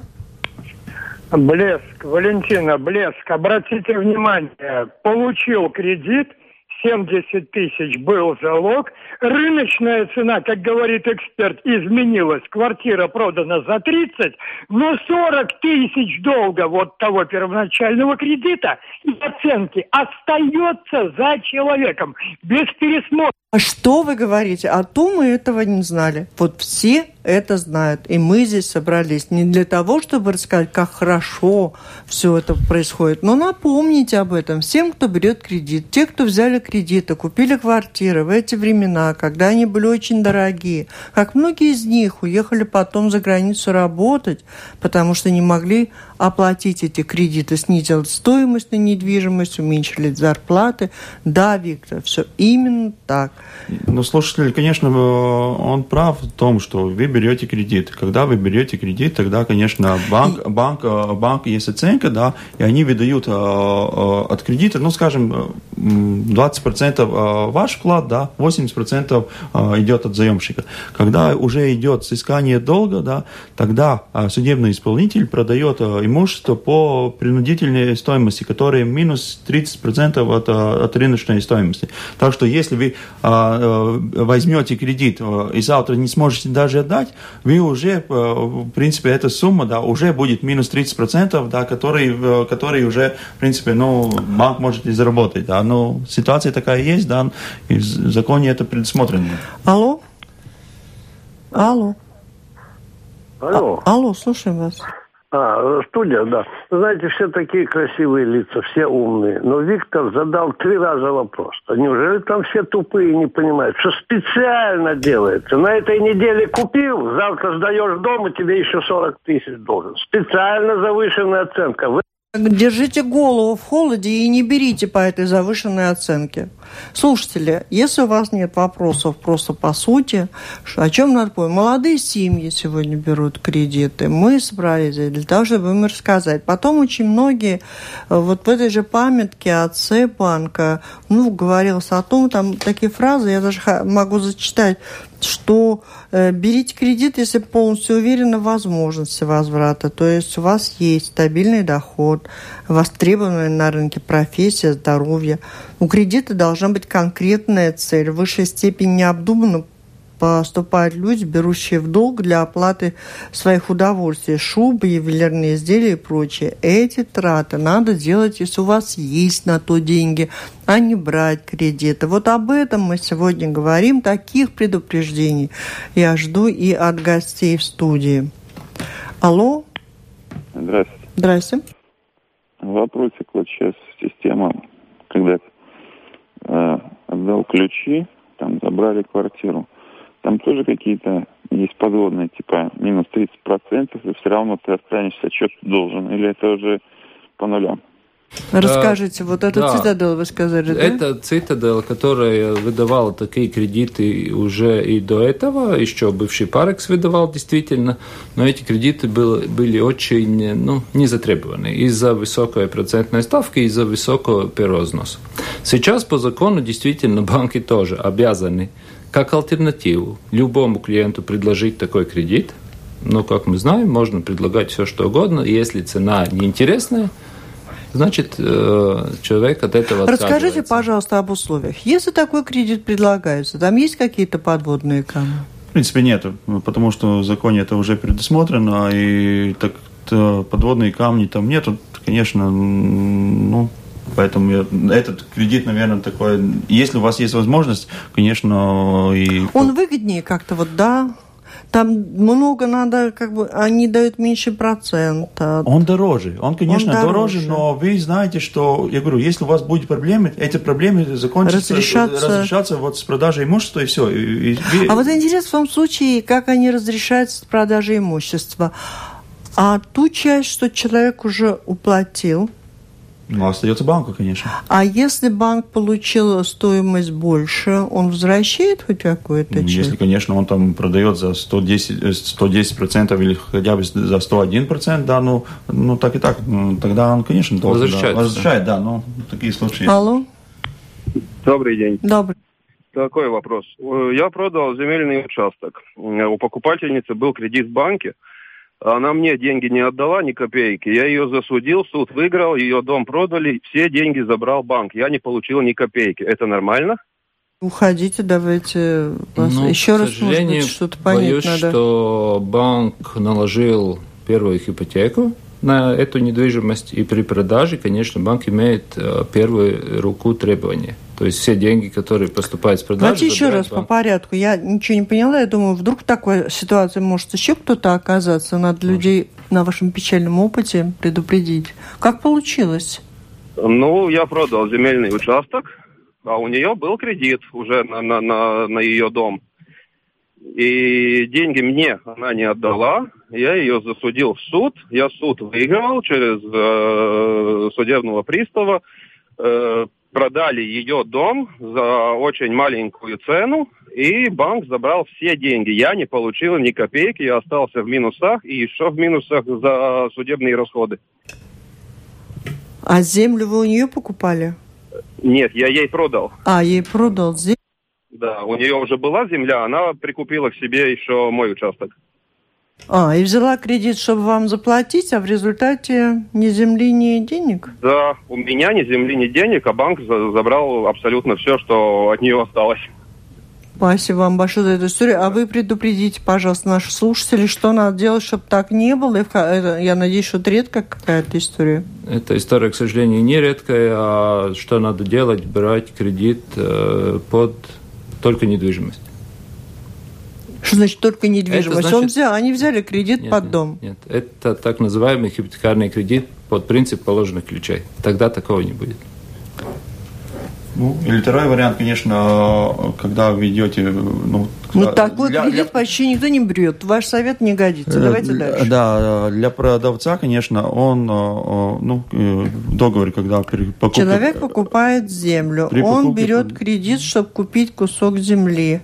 Блеск, 1.32 2.04
Валентина, 2.04 2.78
Блеск, 2.78 3.30
обратите 3.30 3.98
внимание, 3.98 4.88
получил 5.04 5.70
кредит– 5.70 6.30
70 6.84 7.52
тысяч 7.52 7.98
был 8.00 8.38
залог. 8.42 8.92
Рыночная 9.22 10.08
цена, 10.14 10.42
как 10.42 10.62
говорит 10.62 11.08
эксперт, 11.08 11.60
изменилась. 11.64 12.44
Квартира 12.50 13.08
продана 13.08 13.62
за 13.62 13.80
30, 13.80 14.36
но 14.70 14.96
40 15.08 15.60
тысяч 15.62 16.22
долга 16.22 16.68
вот 16.68 16.98
того 16.98 17.26
первоначального 17.26 18.18
кредита 18.18 18.78
и 19.04 19.12
оценки 19.20 19.88
остается 19.92 21.14
за 21.18 21.40
человеком 21.44 22.16
без 22.44 22.68
пересмотра. 22.80 23.32
А 23.54 23.60
что 23.60 24.02
вы 24.02 24.16
говорите? 24.16 24.68
А 24.68 24.84
то 24.84 25.16
мы 25.16 25.28
этого 25.28 25.62
не 25.62 25.84
знали. 25.84 26.28
Вот 26.40 26.60
все 26.60 27.06
это 27.24 27.58
знают. 27.58 28.02
И 28.10 28.18
мы 28.18 28.46
здесь 28.46 28.68
собрались 28.68 29.30
не 29.30 29.46
для 29.46 29.64
того, 29.64 30.02
чтобы 30.02 30.32
рассказать, 30.32 30.72
как 30.72 30.92
хорошо 30.92 31.74
все 32.08 32.38
это 32.38 32.56
происходит, 32.68 33.22
но 33.22 33.36
напомнить 33.36 34.14
об 34.16 34.34
этом 34.34 34.62
всем, 34.62 34.92
кто 34.92 35.08
берет 35.08 35.44
кредит. 35.44 35.92
Те, 35.92 36.08
кто 36.08 36.24
взяли 36.24 36.58
кредиты, 36.74 37.14
купили 37.16 37.56
квартиры 37.56 38.24
в 38.24 38.30
эти 38.30 38.56
времена, 38.56 39.14
когда 39.14 39.50
они 39.50 39.68
были 39.68 39.86
очень 39.86 40.24
дорогие. 40.24 40.88
Как 41.14 41.36
многие 41.36 41.72
из 41.72 41.86
них 41.86 42.24
уехали 42.24 42.64
потом 42.64 43.12
за 43.12 43.20
границу 43.20 43.72
работать, 43.72 44.44
потому 44.82 45.14
что 45.14 45.30
не 45.30 45.42
могли 45.42 45.92
оплатить 46.24 46.86
эти 46.86 47.04
кредиты, 47.04 47.58
снизил 47.58 48.06
стоимость 48.06 48.72
на 48.72 48.78
недвижимость, 48.78 49.60
уменьшили 49.60 50.14
зарплаты. 50.14 50.90
Да, 51.26 51.58
Виктор, 51.58 52.02
все 52.02 52.24
именно 52.38 52.94
так. 53.08 53.34
Ну, 53.88 54.04
слушатель, 54.04 54.54
конечно, 54.54 54.88
э, 54.88 54.92
он 54.92 55.84
прав 55.84 56.22
в 56.22 56.32
том, 56.32 56.62
что 56.62 56.86
вы 56.88 57.08
берете 57.08 57.46
кредит. 57.46 57.90
Когда 57.90 58.26
вы 58.26 58.38
берете 58.38 58.78
кредит, 58.78 59.16
тогда, 59.16 59.44
конечно, 59.44 60.00
банк, 60.10 60.48
банк, 60.48 60.80
э, 60.84 61.12
банк 61.12 61.46
есть 61.46 61.68
оценка, 61.68 62.10
да, 62.10 62.36
и 62.58 62.64
они 62.64 62.86
выдают 62.86 63.28
э, 63.28 63.32
от 63.32 64.44
кредита, 64.44 64.80
ну, 64.80 64.92
скажем, 64.92 65.56
20% 65.76 67.52
ваш 67.52 67.74
вклад, 67.74 68.08
да, 68.08 68.30
80% 68.38 69.28
идет 69.82 70.06
от 70.06 70.16
заемщика. 70.16 70.64
Когда 70.94 71.36
уже 71.36 71.74
идет 71.74 72.06
сыскание 72.06 72.60
долга, 72.60 73.02
да, 73.02 73.26
тогда 73.58 74.04
судебный 74.30 74.72
исполнитель 74.72 75.28
продает 75.28 75.82
имущество 75.82 76.13
по 76.56 77.10
принудительной 77.10 77.96
стоимости, 77.96 78.44
которая 78.44 78.84
минус 78.84 79.40
30% 79.48 80.20
от, 80.36 80.50
от 80.50 80.96
рыночной 80.96 81.42
стоимости. 81.42 81.90
Так 82.18 82.34
что 82.34 82.46
если 82.46 82.76
вы 82.76 82.96
а, 83.22 84.00
возьмете 84.16 84.76
кредит 84.76 85.18
э, 85.20 85.52
и 85.54 85.62
завтра 85.62 85.96
не 85.96 86.08
сможете 86.08 86.50
даже 86.50 86.80
отдать, 86.80 87.10
вы 87.44 87.60
уже, 87.60 87.90
э, 87.90 88.04
в 88.10 88.70
принципе, 88.72 89.10
эта 89.10 89.30
сумма, 89.30 89.66
да, 89.66 89.80
уже 89.80 90.14
будет 90.14 90.44
минус 90.44 90.70
30%, 90.72 91.50
да, 91.50 91.66
который, 91.66 92.16
э, 92.16 92.46
который 92.50 92.86
уже, 92.86 93.16
в 93.38 93.40
принципе, 93.40 93.74
ну, 93.74 94.12
банк 94.12 94.60
может 94.60 94.86
и 94.86 94.92
заработать, 94.92 95.46
да, 95.46 95.64
но 95.64 96.02
ситуация 96.08 96.52
такая 96.52 96.82
есть, 96.82 97.08
да, 97.08 97.32
и 97.70 97.76
в 97.76 97.82
законе 97.82 98.50
это 98.50 98.66
предусмотрено. 98.66 99.30
Алло? 99.66 100.02
Алло? 101.52 101.96
Алло. 103.40 103.82
А, 103.86 103.92
алло, 103.94 104.14
слушаем 104.14 104.58
вас. 104.58 104.80
А, 105.36 105.82
студия, 105.88 106.24
да. 106.26 106.46
Знаете, 106.70 107.08
все 107.08 107.28
такие 107.28 107.66
красивые 107.66 108.24
лица, 108.24 108.62
все 108.62 108.86
умные. 108.86 109.40
Но 109.42 109.62
Виктор 109.62 110.14
задал 110.14 110.54
три 110.54 110.78
раза 110.78 111.12
вопрос. 111.12 111.56
А 111.66 111.76
неужели 111.76 112.20
там 112.20 112.44
все 112.44 112.62
тупые 112.62 113.16
не 113.16 113.26
понимают, 113.26 113.76
что 113.80 113.90
специально 114.04 114.96
делается? 114.96 115.58
На 115.58 115.74
этой 115.74 116.00
неделе 116.00 116.46
купил, 116.46 117.16
завтра 117.16 117.58
сдаешь 117.58 118.00
дом, 118.02 118.28
и 118.28 118.34
тебе 118.34 118.60
еще 118.60 118.80
40 118.82 119.18
тысяч 119.26 119.58
должен. 119.58 119.96
Специально 119.96 120.80
завышенная 120.80 121.42
оценка. 121.42 121.90
Держите 122.36 123.04
голову 123.04 123.56
в 123.56 123.62
холоде 123.62 124.10
и 124.10 124.28
не 124.28 124.42
берите 124.42 124.88
по 124.88 124.98
этой 124.98 125.26
завышенной 125.26 125.92
оценке. 125.92 126.50
Слушатели, 126.92 127.68
если 127.70 128.02
у 128.02 128.08
вас 128.08 128.32
нет 128.32 128.56
вопросов 128.56 129.18
просто 129.18 129.54
по 129.54 129.72
сути, 129.74 130.28
о 130.76 130.90
чем 130.90 131.14
надо 131.14 131.30
помнить? 131.30 131.56
Молодые 131.56 132.00
семьи 132.00 132.50
сегодня 132.50 132.96
берут 132.96 133.38
кредиты. 133.38 134.10
Мы 134.10 134.40
собрались 134.40 134.96
для 134.96 135.22
того, 135.22 135.46
чтобы 135.46 135.70
им 135.70 135.86
рассказать. 135.86 136.44
Потом 136.44 136.80
очень 136.80 137.06
многие, 137.06 137.62
э, 138.10 138.16
вот 138.16 138.48
в 138.48 138.50
этой 138.50 138.72
же 138.72 138.82
памятке 138.82 139.54
отце 139.54 140.08
банка, 140.08 140.82
ну, 141.10 141.30
говорилось 141.30 141.92
о 141.92 142.02
том, 142.02 142.32
там 142.32 142.58
такие 142.58 142.92
фразы, 142.92 143.30
я 143.30 143.42
даже 143.42 143.62
могу 143.84 144.18
зачитать, 144.18 144.80
что 145.26 145.84
э, 146.12 146.32
берите 146.32 146.76
кредит, 146.76 147.18
если 147.18 147.40
полностью 147.40 147.98
уверены 147.98 148.38
в 148.38 148.44
возможности 148.44 149.24
возврата. 149.24 149.90
То 149.90 150.06
есть 150.06 150.38
у 150.38 150.42
вас 150.42 150.76
есть 150.80 151.08
стабильный 151.08 151.64
доход, 151.64 152.28
востребованная 152.68 153.50
на 153.50 153.72
рынке 153.72 154.00
профессия, 154.00 154.74
здоровье. 154.74 155.40
У 155.80 155.88
кредита 155.88 156.34
должна 156.34 156.70
быть 156.70 156.88
конкретная 156.88 157.72
цель. 157.72 158.12
В 158.12 158.16
высшей 158.16 158.46
степени 158.46 158.96
необдуманно 158.98 159.66
поступают 160.20 160.96
люди, 160.96 161.26
берущие 161.26 161.80
в 161.80 161.92
долг 161.92 162.22
для 162.22 162.42
оплаты 162.42 162.94
своих 163.32 163.70
удовольствий, 163.70 164.38
шубы, 164.38 164.88
ювелирные 164.88 165.56
изделия 165.56 165.94
и 165.94 165.96
прочее. 165.96 166.58
Эти 166.62 167.04
траты 167.04 167.58
надо 167.58 167.94
делать, 167.94 168.40
если 168.40 168.62
у 168.62 168.66
вас 168.66 168.98
есть 168.98 169.46
на 169.46 169.60
то 169.60 169.80
деньги, 169.80 170.30
а 170.66 170.80
не 170.80 170.96
брать 170.96 171.46
кредиты. 171.46 172.08
Вот 172.08 172.28
об 172.28 172.52
этом 172.52 172.82
мы 172.82 172.98
сегодня 172.98 173.50
говорим, 173.50 174.02
таких 174.02 174.54
предупреждений 174.54 175.50
я 175.96 176.16
жду 176.18 176.48
и 176.48 176.72
от 176.74 177.02
гостей 177.02 177.58
в 177.58 177.64
студии. 177.64 178.30
Алло? 179.22 179.64
Здравствуйте. 180.54 181.08
Здравствуйте. 181.16 181.76
Вопросик 182.62 183.28
вот 183.34 183.48
сейчас 183.48 183.74
система, 184.00 184.52
когда 185.10 185.38
э, 186.46 186.78
отдал 187.08 187.44
ключи, 187.44 188.08
там 188.38 188.60
забрали 188.62 189.04
квартиру. 189.04 189.68
Там 190.24 190.40
тоже 190.40 190.64
какие-то 190.64 191.26
есть 191.52 191.76
подводные, 191.76 192.30
типа 192.30 192.72
минус 192.80 193.06
30%, 193.14 193.30
и 194.04 194.14
все 194.14 194.30
равно 194.30 194.58
ты 194.66 194.72
останешься, 194.72 195.30
что 195.30 195.48
ты 195.48 195.70
должен, 195.70 196.10
или 196.12 196.30
это 196.30 196.48
уже 196.48 196.80
по 197.38 197.46
нулям? 197.46 197.82
Расскажите, 198.52 199.24
вот 199.26 199.44
эту 199.44 199.60
да. 199.60 199.78
цитадель 199.78 200.16
вы 200.16 200.26
сказали, 200.26 200.74
да? 200.74 200.80
Это 200.82 201.16
цитадель, 201.16 201.82
которая 201.82 202.54
выдавала 202.54 203.14
такие 203.14 203.48
кредиты 203.48 204.34
уже 204.34 204.84
и 204.84 205.00
до 205.00 205.22
этого, 205.22 205.76
еще 205.76 206.12
бывший 206.12 206.48
Парекс 206.48 206.90
выдавал 206.90 207.32
действительно, 207.32 207.98
но 208.36 208.48
эти 208.48 208.64
кредиты 208.64 209.08
были, 209.08 209.48
были 209.48 209.80
очень 209.80 210.56
ну, 210.56 210.82
не 210.94 211.06
затребованы 211.06 211.74
из-за 211.76 212.14
высокой 212.14 212.68
процентной 212.68 213.24
ставки, 213.24 213.60
из-за 213.60 213.86
высокого 213.86 214.50
перозноса. 214.50 215.20
Сейчас 215.64 216.06
по 216.06 216.18
закону 216.18 216.62
действительно 216.62 217.22
банки 217.34 217.60
тоже 217.60 217.96
обязаны 217.98 218.70
как 219.14 219.34
альтернативу 219.34 220.18
любому 220.32 220.80
клиенту 220.80 221.22
предложить 221.22 221.78
такой 221.78 222.06
кредит. 222.06 222.52
Но, 223.06 223.24
как 223.24 223.46
мы 223.46 223.58
знаем, 223.58 223.90
можно 223.90 224.22
предлагать 224.22 224.72
все, 224.72 224.86
что 224.86 225.08
угодно. 225.08 225.42
Если 225.42 225.82
цена 225.82 226.26
неинтересная, 226.32 227.12
значит, 227.94 228.36
э, 228.40 229.12
человек 229.22 229.64
от 229.64 229.76
этого 229.76 230.08
Расскажите, 230.08 230.64
пожалуйста, 230.64 231.20
об 231.20 231.30
условиях. 231.30 231.78
Если 231.86 232.12
такой 232.12 232.44
кредит 232.44 232.86
предлагается, 232.86 233.60
там 233.60 233.76
есть 233.76 233.98
какие-то 233.98 234.40
подводные 234.40 235.04
камни? 235.04 235.34
В 235.70 235.74
принципе, 235.74 236.02
нет, 236.02 236.26
потому 236.66 236.92
что 236.92 237.20
в 237.20 237.24
законе 237.24 237.60
это 237.60 237.76
уже 237.76 237.96
предусмотрено, 237.96 238.90
и 238.92 239.54
так 239.54 239.74
подводные 240.50 240.92
камни 240.92 241.26
там 241.26 241.48
нет. 241.50 241.68
Конечно, 242.06 242.50
ну, 242.50 243.70
Поэтому 244.16 244.52
я, 244.52 244.66
этот 244.96 245.24
кредит, 245.24 245.66
наверное, 245.66 246.00
такой... 246.00 246.42
Если 246.68 246.98
у 246.98 247.02
вас 247.02 247.20
есть 247.20 247.34
возможность, 247.34 247.88
конечно, 248.14 249.12
и... 249.14 249.44
Он 249.54 249.74
выгоднее 249.74 250.22
как-то, 250.22 250.56
вот, 250.56 250.76
да? 250.76 251.16
Там 251.72 251.88
много 251.90 252.68
надо, 252.68 253.12
как 253.12 253.34
бы, 253.34 253.48
они 253.48 253.88
дают 253.88 254.20
меньше 254.20 254.52
процента. 254.52 255.64
Он 255.66 255.84
дороже. 255.84 256.38
Он, 256.40 256.56
конечно, 256.56 256.92
Он 256.92 257.08
дороже. 257.08 257.40
дороже, 257.40 257.48
но 257.48 257.74
вы 257.74 258.00
знаете, 258.00 258.40
что, 258.40 258.88
я 258.92 259.02
говорю, 259.02 259.18
если 259.18 259.44
у 259.44 259.48
вас 259.48 259.64
будут 259.64 259.88
проблемы, 259.88 260.34
эти 260.38 260.58
проблемы 260.58 261.18
закончатся, 261.18 261.74
разрешаться, 261.74 262.28
разрешаться 262.28 262.78
вот 262.78 262.98
с 263.00 263.04
продажей 263.04 263.46
имущества 263.46 263.80
и 263.80 263.86
все. 263.86 264.10
И, 264.10 264.54
и, 264.54 264.60
а 264.88 264.94
вот 264.94 265.08
интересно 265.08 265.48
в 265.48 265.52
том 265.52 265.70
случае, 265.70 266.22
как 266.22 266.48
они 266.48 266.70
разрешаются 266.70 267.40
с 267.40 267.46
продажей 267.46 267.98
имущества. 267.98 268.72
А 269.56 269.80
ту 269.80 270.10
часть, 270.10 270.50
что 270.50 270.70
человек 270.70 271.26
уже 271.26 271.60
уплатил, 271.66 272.52
ну, 273.30 273.48
остается 273.48 273.84
банку, 273.84 274.14
конечно. 274.14 274.52
А 274.68 274.84
если 274.84 275.30
банк 275.30 275.66
получил 275.68 276.44
стоимость 276.44 277.12
больше, 277.12 277.82
он 277.90 278.10
возвращает 278.10 278.84
хоть 278.84 279.00
какую-то 279.00 279.56
часть? 279.62 279.70
Если, 279.70 279.96
конечно, 279.96 280.36
он 280.36 280.46
там 280.46 280.74
продает 280.74 281.18
за 281.18 281.34
110, 281.34 282.16
110 282.16 282.78
процентов 282.78 283.22
или 283.22 283.34
хотя 283.34 283.76
бы 283.76 283.84
за 283.84 284.20
101 284.20 284.68
процент, 284.68 285.06
да, 285.06 285.22
ну, 285.22 285.46
ну 285.68 285.98
так 285.98 286.16
и 286.16 286.20
так, 286.20 286.38
ну, 286.46 286.78
тогда 286.78 287.14
он, 287.14 287.24
конечно, 287.24 287.58
должен, 287.60 287.84
возвращает. 287.84 288.16
Да, 288.16 288.22
возвращает, 288.22 288.64
да, 288.66 288.80
но 288.80 289.04
такие 289.30 289.54
случаи. 289.54 289.88
Алло. 289.88 290.24
Добрый 291.46 291.78
день. 291.78 292.00
Добрый. 292.02 292.36
Такой 292.94 293.30
вопрос. 293.30 293.66
Я 293.80 294.30
продал 294.30 294.76
земельный 294.76 295.26
участок. 295.26 295.82
У 295.96 296.38
покупательницы 296.38 297.16
был 297.16 297.34
кредит 297.34 297.68
в 297.68 297.72
банке– 297.72 298.14
Она 298.84 299.14
мне 299.14 299.38
деньги 299.38 299.68
не 299.68 299.80
отдала, 299.80 300.22
ни 300.22 300.34
копейки. 300.34 300.90
Я 300.90 301.06
ее 301.06 301.30
засудил, 301.30 301.86
суд 301.86 302.12
выиграл, 302.12 302.58
ее 302.58 302.82
дом 302.82 303.06
продали, 303.06 303.62
все 303.70 303.90
деньги 303.90 304.20
забрал 304.20 304.62
банк. 304.62 304.94
Я 304.94 305.10
не 305.10 305.20
получил 305.20 305.62
ни 305.62 305.72
копейки. 305.72 306.22
Это 306.22 306.48
нормально? 306.48 306.98
Уходите, 307.62 308.24
давайте 308.24 309.14
вас 309.38 309.54
ну, 309.54 309.70
еще 309.70 309.96
раз, 309.96 310.20
может 310.20 310.46
быть, 310.48 310.68
что-то 310.68 310.98
понять 310.98 311.30
боюсь, 311.30 311.46
надо. 311.46 311.70
что 311.70 312.44
банк 312.46 313.16
наложил 313.16 314.00
первую 314.28 314.58
ипотеку 314.58 315.32
на 315.62 315.94
эту 315.94 316.20
недвижимость, 316.20 316.94
и 316.94 317.06
при 317.06 317.22
продаже, 317.22 317.78
конечно, 317.78 318.20
банк 318.20 318.50
имеет 318.50 318.98
э, 318.98 319.24
первую 319.32 320.02
руку 320.02 320.34
требования. 320.34 320.98
То 321.18 321.26
есть 321.26 321.40
все 321.40 321.56
деньги, 321.56 321.90
которые 321.90 322.30
поступают 322.30 322.80
с 322.80 322.84
продажи... 322.84 323.06
Давайте 323.06 323.28
еще 323.28 323.50
раз 323.50 323.70
банк. 323.70 323.84
по 323.84 323.88
порядку. 323.88 324.36
Я 324.36 324.58
ничего 324.58 324.98
не 324.98 325.06
поняла. 325.06 325.40
Я 325.42 325.46
думаю, 325.46 325.76
вдруг 325.76 326.02
в 326.02 326.04
такой 326.04 326.50
ситуации 326.50 327.00
может 327.00 327.34
еще 327.34 327.56
кто-то 327.56 327.94
оказаться. 327.94 328.58
Надо 328.58 328.86
может. 328.86 329.04
людей 329.04 329.30
на 329.52 329.64
вашем 329.64 329.92
печальном 329.92 330.40
опыте 330.40 330.92
предупредить. 331.00 331.76
Как 332.00 332.22
получилось? 332.22 333.02
Ну, 333.56 334.10
я 334.10 334.26
продал 334.26 334.68
земельный 334.70 335.16
участок, 335.16 335.80
а 336.24 336.38
у 336.38 336.48
нее 336.48 336.74
был 336.76 336.98
кредит 336.98 337.42
уже 337.52 337.84
на, 337.84 338.02
на, 338.02 338.20
на, 338.20 338.68
на 338.68 338.80
ее 338.80 339.12
дом. 339.12 339.42
И 340.44 341.26
деньги 341.28 341.62
мне 341.62 342.00
она 342.06 342.34
не 342.34 342.44
отдала. 342.44 343.08
Я 343.30 343.56
ее 343.56 343.82
засудил 343.82 344.34
в 344.34 344.42
суд. 344.42 344.76
Я 344.90 345.10
суд 345.10 345.42
выиграл 345.42 346.02
через 346.02 346.42
э, 346.44 347.70
судебного 347.76 348.24
пристава. 348.24 348.82
Э, 349.38 349.86
продали 350.14 350.62
ее 350.62 351.04
дом 351.04 351.50
за 351.60 352.14
очень 352.14 352.54
маленькую 352.54 353.18
цену, 353.18 353.68
и 353.94 354.30
банк 354.30 354.66
забрал 354.68 355.06
все 355.06 355.36
деньги. 355.36 355.72
Я 355.72 355.96
не 355.96 356.06
получил 356.06 356.58
ни 356.58 356.72
копейки, 356.72 357.24
я 357.24 357.38
остался 357.38 357.82
в 357.82 357.88
минусах, 357.88 358.46
и 358.46 358.56
еще 358.56 358.90
в 358.90 358.96
минусах 358.98 359.46
за 359.46 360.10
судебные 360.14 360.56
расходы. 360.56 361.00
А 362.84 363.02
землю 363.02 363.48
вы 363.48 363.60
у 363.62 363.64
нее 363.66 363.88
покупали? 363.88 364.56
Нет, 365.22 365.52
я 365.56 365.68
ей 365.68 365.88
продал. 365.90 366.32
А, 366.46 366.64
ей 366.64 366.84
продал 366.84 367.36
землю? 367.36 367.58
Да, 368.12 368.44
у 368.44 368.56
нее 368.56 368.76
уже 368.76 368.98
была 368.98 369.26
земля, 369.28 369.66
она 369.66 369.94
прикупила 369.94 370.50
к 370.50 370.56
себе 370.56 370.92
еще 370.92 371.32
мой 371.32 371.52
участок. 371.52 371.92
А, 372.88 373.16
и 373.16 373.24
взяла 373.24 373.58
кредит, 373.58 373.98
чтобы 373.98 374.22
вам 374.22 374.50
заплатить, 374.50 375.14
а 375.14 375.20
в 375.20 375.26
результате 375.26 376.24
ни 376.34 376.48
земли, 376.50 376.92
ни 376.92 377.20
денег? 377.20 377.70
Да, 377.82 378.16
у 378.30 378.36
меня 378.36 378.74
ни 378.74 378.84
земли, 378.84 379.16
ни 379.16 379.28
денег, 379.28 379.66
а 379.68 379.74
банк 379.74 380.00
забрал 380.02 380.88
абсолютно 380.88 381.36
все, 381.36 381.58
что 381.60 382.12
от 382.12 382.22
нее 382.22 382.42
осталось. 382.42 382.82
Спасибо 383.76 384.18
вам 384.18 384.38
большое 384.38 384.66
за 384.66 384.72
эту 384.74 384.86
историю. 384.86 385.24
А 385.24 385.30
вы 385.30 385.48
предупредите, 385.48 386.22
пожалуйста, 386.24 386.70
наших 386.70 386.92
слушателей, 386.92 387.48
что 387.48 387.72
надо 387.74 387.98
делать, 387.98 388.24
чтобы 388.24 388.44
так 388.48 388.72
не 388.72 388.96
было. 388.96 389.26
Я 389.80 389.96
надеюсь, 389.96 390.26
что 390.26 390.38
это 390.38 390.52
редкая 390.52 390.84
какая-то 390.84 391.38
история. 391.38 391.84
Эта 392.08 392.38
история, 392.38 392.70
к 392.70 392.76
сожалению, 392.76 393.24
не 393.24 393.42
редкая. 393.42 393.94
А 393.96 394.54
что 394.56 394.80
надо 394.80 395.04
делать? 395.04 395.46
Брать 395.46 395.92
кредит 395.94 396.44
э, 396.56 397.20
под 397.32 397.56
только 398.22 398.46
недвижимость. 398.46 399.02
Что 400.64 400.78
значит 400.78 401.00
только 401.00 401.28
недвижимость? 401.28 401.82
Значит... 401.82 401.94
Он 401.94 402.06
взял, 402.08 402.34
они 402.34 402.54
взяли 402.54 402.82
кредит 402.82 403.22
нет, 403.22 403.32
под 403.32 403.44
нет, 403.44 403.52
дом. 403.52 403.80
Нет, 403.82 403.98
это 404.08 404.56
так 404.56 404.80
называемый 404.80 405.30
хипотекарный 405.30 405.90
кредит 405.90 406.28
под 406.50 406.68
принцип 406.68 407.04
положенных 407.04 407.46
ключей. 407.46 407.84
Тогда 408.02 408.30
такого 408.30 408.62
не 408.62 408.74
будет. 408.74 408.98
Ну, 410.76 410.98
или 411.06 411.22
второй 411.22 411.48
вариант, 411.48 411.78
конечно, 411.78 412.94
когда 413.00 413.32
вы 413.32 413.50
идете... 413.50 413.82
Ну, 413.84 414.48
ну 414.74 414.92
такой 414.92 415.30
для, 415.30 415.44
кредит 415.44 415.56
для... 415.56 415.66
почти 415.66 416.08
никто 416.08 416.28
не 416.28 416.40
берет. 416.40 416.84
Ваш 416.84 417.06
совет 417.06 417.42
не 417.42 417.54
годится. 417.54 418.00
Э, 418.00 418.02
Давайте 418.02 418.32
для, 418.32 418.50
дальше. 418.52 418.70
Да, 418.70 419.30
для 419.30 419.50
продавца, 419.52 420.18
конечно, 420.18 420.68
он, 420.68 421.04
э, 421.04 421.78
ну, 421.82 422.04
э, 422.12 422.48
договор, 422.72 423.12
когда 423.12 423.44
при 423.44 423.66
покупке... 423.66 424.02
Человек 424.02 424.40
покупает 424.40 425.12
землю, 425.12 425.70
он 425.84 426.16
берет 426.16 426.58
кредит, 426.58 427.02
чтобы 427.02 427.30
купить 427.30 427.76
кусок 427.76 428.18
земли 428.18 428.82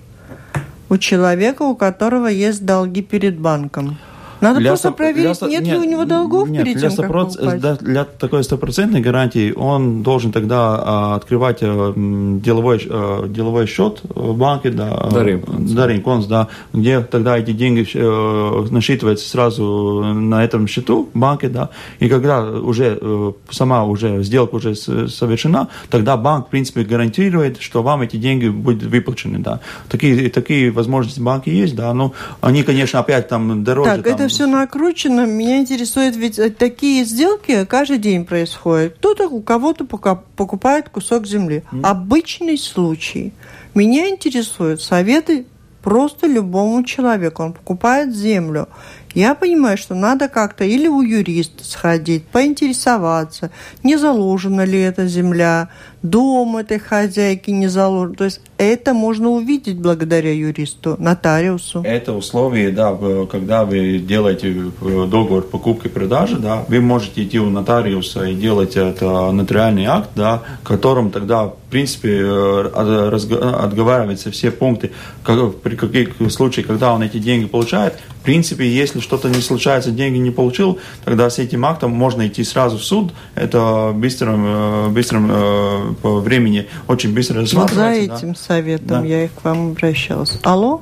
у 0.90 0.98
человека, 0.98 1.64
у 1.64 1.76
которого 1.76 2.28
есть 2.28 2.66
долги 2.66 3.02
перед 3.02 3.40
банком. 3.40 3.98
Надо 4.42 4.60
для 4.60 4.72
просто 4.72 4.92
проверить, 4.92 5.40
для, 5.40 5.48
нет, 5.48 5.64
нет 5.64 5.74
ли 5.74 5.88
у 5.88 5.90
него 5.90 6.06
долгов 6.06 6.50
нет, 6.50 6.64
перед 6.64 6.78
для 6.78 6.90
тем, 6.90 7.10
как 7.10 7.60
для, 7.60 7.76
для 7.76 8.06
такой 8.06 8.44
стопроцентной 8.44 9.02
гарантии 9.02 9.52
он 9.52 10.02
должен 10.04 10.32
тогда 10.32 10.82
а, 10.84 11.16
открывать 11.16 11.60
а, 11.62 11.94
деловой, 11.96 12.86
а, 12.90 13.28
деловой 13.28 13.66
счет 13.68 14.02
в 14.04 14.36
банке, 14.38 14.70
да, 14.70 15.10
Даринконс, 15.12 16.26
да, 16.28 16.48
где 16.74 17.02
тогда 17.02 17.38
эти 17.38 17.52
деньги 17.52 17.88
а, 17.96 18.66
насчитываются 18.70 19.28
сразу 19.28 20.04
на 20.04 20.44
этом 20.44 20.68
счету 20.68 21.10
в 21.14 21.18
банке, 21.18 21.50
да, 21.50 21.70
и 22.00 22.08
когда 22.08 22.42
уже 22.44 22.98
а, 23.02 23.34
сама 23.50 23.84
уже 23.84 24.24
сделка 24.24 24.56
уже 24.56 24.76
совершена, 24.76 25.68
тогда 25.90 26.16
банк, 26.18 26.48
в 26.48 26.50
принципе, 26.50 26.84
гарантирует, 26.84 27.62
что 27.62 27.84
вам 27.84 28.02
эти 28.02 28.18
деньги 28.18 28.48
будут 28.48 28.84
выплачены, 28.84 29.40
да. 29.40 29.60
Такие, 29.90 30.30
такие 30.30 30.72
возможности 30.72 31.20
банки 31.20 31.50
есть, 31.50 31.76
да, 31.76 31.94
но 31.94 32.14
они, 32.42 32.64
конечно, 32.64 33.00
опять 33.00 33.28
там 33.28 33.64
дороже. 33.64 33.90
Так, 33.90 34.04
там, 34.04 34.14
это 34.14 34.29
все 34.30 34.48
накручено. 34.48 35.26
Меня 35.26 35.60
интересует, 35.60 36.16
ведь 36.16 36.40
э, 36.40 36.50
такие 36.50 37.04
сделки 37.04 37.66
каждый 37.66 37.98
день 37.98 38.26
происходят. 38.26 38.96
Кто-то 38.96 39.28
у 39.28 39.42
кого-то 39.42 39.86
покупает 39.86 40.90
кусок 40.90 41.28
земли. 41.28 41.64
Mm. 41.72 41.82
Обычный 41.84 42.58
случай. 42.58 43.34
Меня 43.76 44.10
интересуют 44.10 44.82
советы 44.82 45.46
просто 45.82 46.28
любому 46.28 46.84
человеку. 46.84 47.44
Он 47.44 47.54
покупает 47.54 48.16
землю. 48.16 48.70
Я 49.16 49.34
понимаю, 49.34 49.78
что 49.78 49.96
надо 49.96 50.28
как-то 50.28 50.64
или 50.64 50.88
у 50.88 51.02
юриста 51.02 51.64
сходить, 51.64 52.26
поинтересоваться, 52.26 53.50
не 53.84 53.98
заложена 53.98 54.66
ли 54.66 54.80
эта 54.80 55.08
земля, 55.08 55.70
дом 56.02 56.58
этой 56.58 56.80
хозяйки 56.80 57.52
не 57.52 57.68
заложен. 57.68 58.16
То 58.16 58.26
есть 58.26 58.42
это 58.58 58.94
можно 58.94 59.30
увидеть 59.30 59.80
благодаря 59.80 60.32
юристу, 60.34 60.96
нотариусу. 61.00 61.82
Это 61.84 62.14
условие, 62.14 62.72
да, 62.72 62.98
когда 63.30 63.66
вы 63.66 64.00
делаете 64.00 64.72
э, 64.82 65.08
договор 65.10 65.44
покупки-продажи, 65.44 66.38
да, 66.38 66.64
вы 66.68 66.80
можете 66.80 67.24
идти 67.24 67.40
у 67.40 67.50
нотариуса 67.50 68.26
и 68.26 68.36
делать 68.36 68.76
это 68.76 69.32
нотариальный 69.32 69.86
акт, 69.86 70.10
да, 70.16 70.44
которым 70.64 71.12
тогда, 71.12 71.46
в 71.48 71.56
принципе, 71.70 72.20
э, 72.22 72.70
отговариваются 72.74 74.32
все 74.32 74.52
пункты, 74.52 74.92
как, 75.24 75.58
при 75.62 75.76
каких 75.76 76.16
случаях, 76.32 76.68
когда 76.68 76.94
он 76.94 77.02
эти 77.02 77.18
деньги 77.18 77.46
получает. 77.46 77.96
В 78.30 78.32
принципе, 78.32 78.68
если 78.68 79.00
что-то 79.00 79.28
не 79.28 79.42
случается, 79.42 79.90
деньги 79.90 80.20
не 80.20 80.30
получил, 80.30 80.80
тогда 81.04 81.32
с 81.32 81.40
этим 81.40 81.66
актом 81.66 81.90
можно 81.90 82.28
идти 82.28 82.44
сразу 82.44 82.78
в 82.78 82.84
суд. 82.84 83.12
Это 83.34 83.92
быстрым, 83.92 84.46
э, 84.46 84.90
быстрым 84.90 85.96
по 85.96 86.20
времени 86.20 86.68
очень 86.88 87.12
быстро 87.16 87.42
рассматривается. 87.42 87.82
Вот 87.82 88.08
за 88.08 88.16
этим 88.16 88.34
да? 88.34 88.40
советом 88.40 88.88
да. 88.88 89.04
я 89.04 89.26
и 89.26 89.30
к 89.30 89.44
вам 89.44 89.72
обращалась. 89.72 90.40
Алло? 90.44 90.80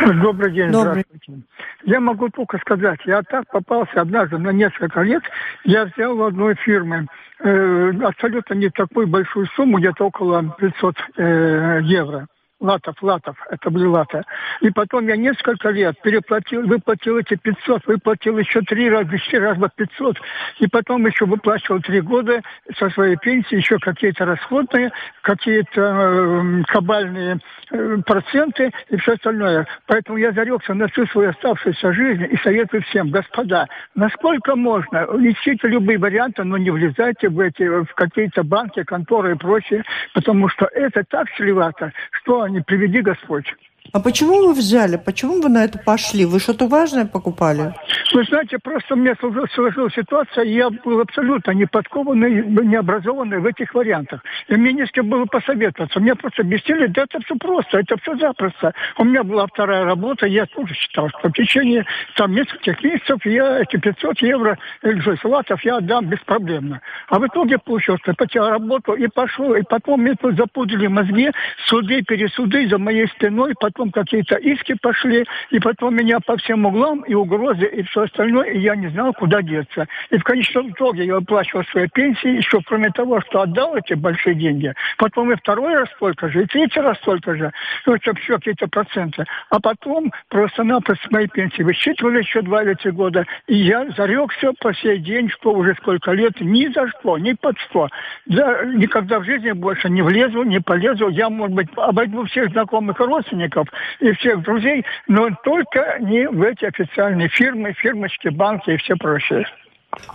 Добрый 0.00 0.52
день, 0.52 0.72
Добрый. 0.72 1.04
здравствуйте. 1.06 1.44
Я 1.84 2.00
могу 2.00 2.28
только 2.28 2.58
сказать, 2.58 2.98
я 3.06 3.22
так 3.22 3.44
попался 3.52 4.00
однажды 4.00 4.38
на 4.38 4.50
несколько 4.50 5.02
лет, 5.02 5.22
я 5.62 5.84
взял 5.84 6.18
у 6.18 6.24
одной 6.24 6.56
фирмы 6.56 7.06
э, 7.38 7.92
абсолютно 8.02 8.54
не 8.54 8.68
такую 8.68 9.06
большую 9.06 9.46
сумму, 9.54 9.78
где-то 9.78 10.06
около 10.06 10.56
500 10.58 10.96
э, 11.18 11.80
евро 11.84 12.26
латов, 12.60 13.02
латов, 13.02 13.36
это 13.50 13.70
были 13.70 13.86
латы. 13.86 14.22
И 14.60 14.70
потом 14.70 15.08
я 15.08 15.16
несколько 15.16 15.70
лет 15.70 16.00
переплатил, 16.02 16.66
выплатил 16.66 17.18
эти 17.18 17.34
500, 17.34 17.86
выплатил 17.86 18.38
еще 18.38 18.60
три 18.60 18.88
раза, 18.90 19.18
четыре 19.18 19.48
раза 19.48 19.70
500, 19.74 20.18
и 20.58 20.66
потом 20.68 21.06
еще 21.06 21.24
выплачивал 21.24 21.80
три 21.80 22.00
года 22.00 22.42
со 22.78 22.90
своей 22.90 23.16
пенсии 23.16 23.56
еще 23.56 23.78
какие-то 23.78 24.26
расходные, 24.26 24.92
какие-то 25.22 25.80
э, 25.80 26.62
кабальные 26.66 27.38
э, 27.70 27.96
проценты 28.06 28.70
и 28.88 28.96
все 28.96 29.14
остальное. 29.14 29.66
Поэтому 29.86 30.18
я 30.18 30.32
зарекся 30.32 30.74
на 30.74 30.88
всю 30.88 31.06
свою 31.06 31.30
оставшуюся 31.30 31.92
жизнь 31.92 32.26
и 32.30 32.36
советую 32.38 32.82
всем, 32.82 33.10
господа, 33.10 33.66
насколько 33.94 34.54
можно, 34.54 35.06
ищите 35.18 35.68
любые 35.68 35.98
варианты, 35.98 36.44
но 36.44 36.58
не 36.58 36.70
влезайте 36.70 37.28
в 37.28 37.40
эти, 37.40 37.62
в 37.62 37.94
какие-то 37.94 38.42
банки, 38.42 38.82
конторы 38.82 39.32
и 39.32 39.36
прочее, 39.36 39.82
потому 40.14 40.48
что 40.48 40.66
это 40.66 41.04
так 41.08 41.30
чревато, 41.30 41.92
что 42.10 42.42
не 42.50 42.60
приведи 42.60 43.00
Господь. 43.00 43.46
А 43.92 44.00
почему 44.00 44.46
вы 44.46 44.52
взяли? 44.54 44.96
Почему 44.96 45.40
вы 45.40 45.48
на 45.48 45.64
это 45.64 45.78
пошли? 45.78 46.24
Вы 46.24 46.38
что-то 46.38 46.68
важное 46.68 47.06
покупали? 47.06 47.74
Вы 48.12 48.24
знаете, 48.24 48.58
просто 48.58 48.96
мне 48.96 49.14
сложилась 49.14 49.94
ситуация, 49.94 50.44
я 50.44 50.68
был 50.70 51.00
абсолютно 51.00 51.52
не 51.52 51.66
подкованный, 51.66 52.42
не 52.44 52.74
образованный 52.74 53.38
в 53.38 53.46
этих 53.46 53.72
вариантах. 53.72 54.20
И 54.48 54.56
мне 54.56 54.72
не 54.72 54.84
с 54.84 54.90
кем 54.90 55.08
было 55.08 55.26
посоветоваться. 55.26 56.00
Мне 56.00 56.16
просто 56.16 56.42
объяснили, 56.42 56.86
да 56.86 57.02
это 57.02 57.20
все 57.20 57.36
просто, 57.36 57.78
это 57.78 57.96
все 57.98 58.16
запросто. 58.16 58.72
У 58.98 59.04
меня 59.04 59.22
была 59.22 59.46
вторая 59.46 59.84
работа, 59.84 60.26
я 60.26 60.46
тоже 60.46 60.74
считал, 60.74 61.08
что 61.10 61.28
в 61.28 61.32
течение 61.32 61.86
там 62.16 62.32
нескольких 62.32 62.82
месяцев 62.82 63.24
я 63.24 63.60
эти 63.60 63.76
500 63.76 64.22
евро 64.22 64.58
или 64.82 65.00
6 65.00 65.24
латов 65.24 65.64
я 65.64 65.76
отдам 65.76 66.06
беспроблемно. 66.06 66.80
А 67.08 67.18
в 67.18 67.26
итоге 67.26 67.58
получилось, 67.58 68.00
что 68.02 68.14
потерял 68.14 68.50
работу 68.50 68.94
и 68.94 69.06
пошел, 69.06 69.54
и 69.54 69.62
потом 69.62 70.00
мне 70.00 70.14
тут 70.14 70.36
запудрили 70.36 70.88
мозги, 70.88 71.30
суды, 71.66 72.02
пересуды 72.02 72.68
за 72.68 72.78
моей 72.78 73.06
спиной, 73.06 73.54
потом 73.60 73.92
какие-то 73.92 74.34
иски 74.36 74.74
пошли, 74.80 75.24
и 75.50 75.60
потом 75.60 75.94
меня 75.94 76.18
по 76.18 76.36
всем 76.36 76.66
углам, 76.66 77.02
и 77.02 77.14
угрозы, 77.14 77.66
и 77.66 77.82
все 77.84 77.99
остальное, 78.02 78.50
и 78.50 78.58
я 78.60 78.76
не 78.76 78.88
знал, 78.88 79.12
куда 79.12 79.42
деться. 79.42 79.86
И 80.10 80.18
в 80.18 80.24
конечном 80.24 80.70
итоге 80.70 81.04
я 81.04 81.14
выплачивал 81.16 81.64
свои 81.64 81.88
пенсии, 81.88 82.36
еще 82.36 82.60
кроме 82.64 82.90
того, 82.90 83.20
что 83.22 83.42
отдал 83.42 83.76
эти 83.76 83.94
большие 83.94 84.34
деньги, 84.34 84.72
потом 84.98 85.32
и 85.32 85.36
второй 85.36 85.74
раз 85.74 85.88
столько 85.96 86.28
же, 86.28 86.42
и 86.42 86.46
третий 86.46 86.80
раз 86.80 86.98
столько 86.98 87.34
же, 87.34 87.52
ну, 87.86 87.94
это 87.94 88.14
все 88.14 88.36
какие-то 88.36 88.68
проценты. 88.68 89.24
А 89.50 89.60
потом 89.60 90.12
просто-напросто 90.28 91.08
мои 91.10 91.26
пенсии 91.26 91.62
высчитывали 91.62 92.18
еще 92.18 92.42
два 92.42 92.62
или 92.62 92.74
три 92.74 92.90
года, 92.90 93.26
и 93.46 93.56
я 93.56 93.88
зарекся 93.96 94.52
по 94.60 94.74
сей 94.74 94.98
день, 94.98 95.28
что 95.30 95.52
уже 95.52 95.74
сколько 95.74 96.12
лет, 96.12 96.40
ни 96.40 96.66
за 96.72 96.88
что, 96.88 97.18
ни 97.18 97.32
под 97.32 97.58
что. 97.58 97.88
Да, 98.26 98.64
никогда 98.64 99.20
в 99.20 99.24
жизни 99.24 99.52
больше 99.52 99.88
не 99.88 100.02
влезу, 100.02 100.42
не 100.42 100.60
полезу. 100.60 101.08
Я, 101.08 101.28
может 101.28 101.54
быть, 101.54 101.68
обойду 101.76 102.24
всех 102.24 102.50
знакомых 102.50 103.00
и 103.00 103.04
родственников 103.04 103.68
и 104.00 104.12
всех 104.12 104.42
друзей, 104.42 104.84
но 105.06 105.28
только 105.44 105.98
не 106.00 106.28
в 106.28 106.42
эти 106.42 106.64
официальные 106.64 107.28
фирмы, 107.28 107.72
фирмочки, 107.90 108.28
банки 108.28 108.70
и 108.70 108.76
все 108.76 108.96
прочее. 108.96 109.46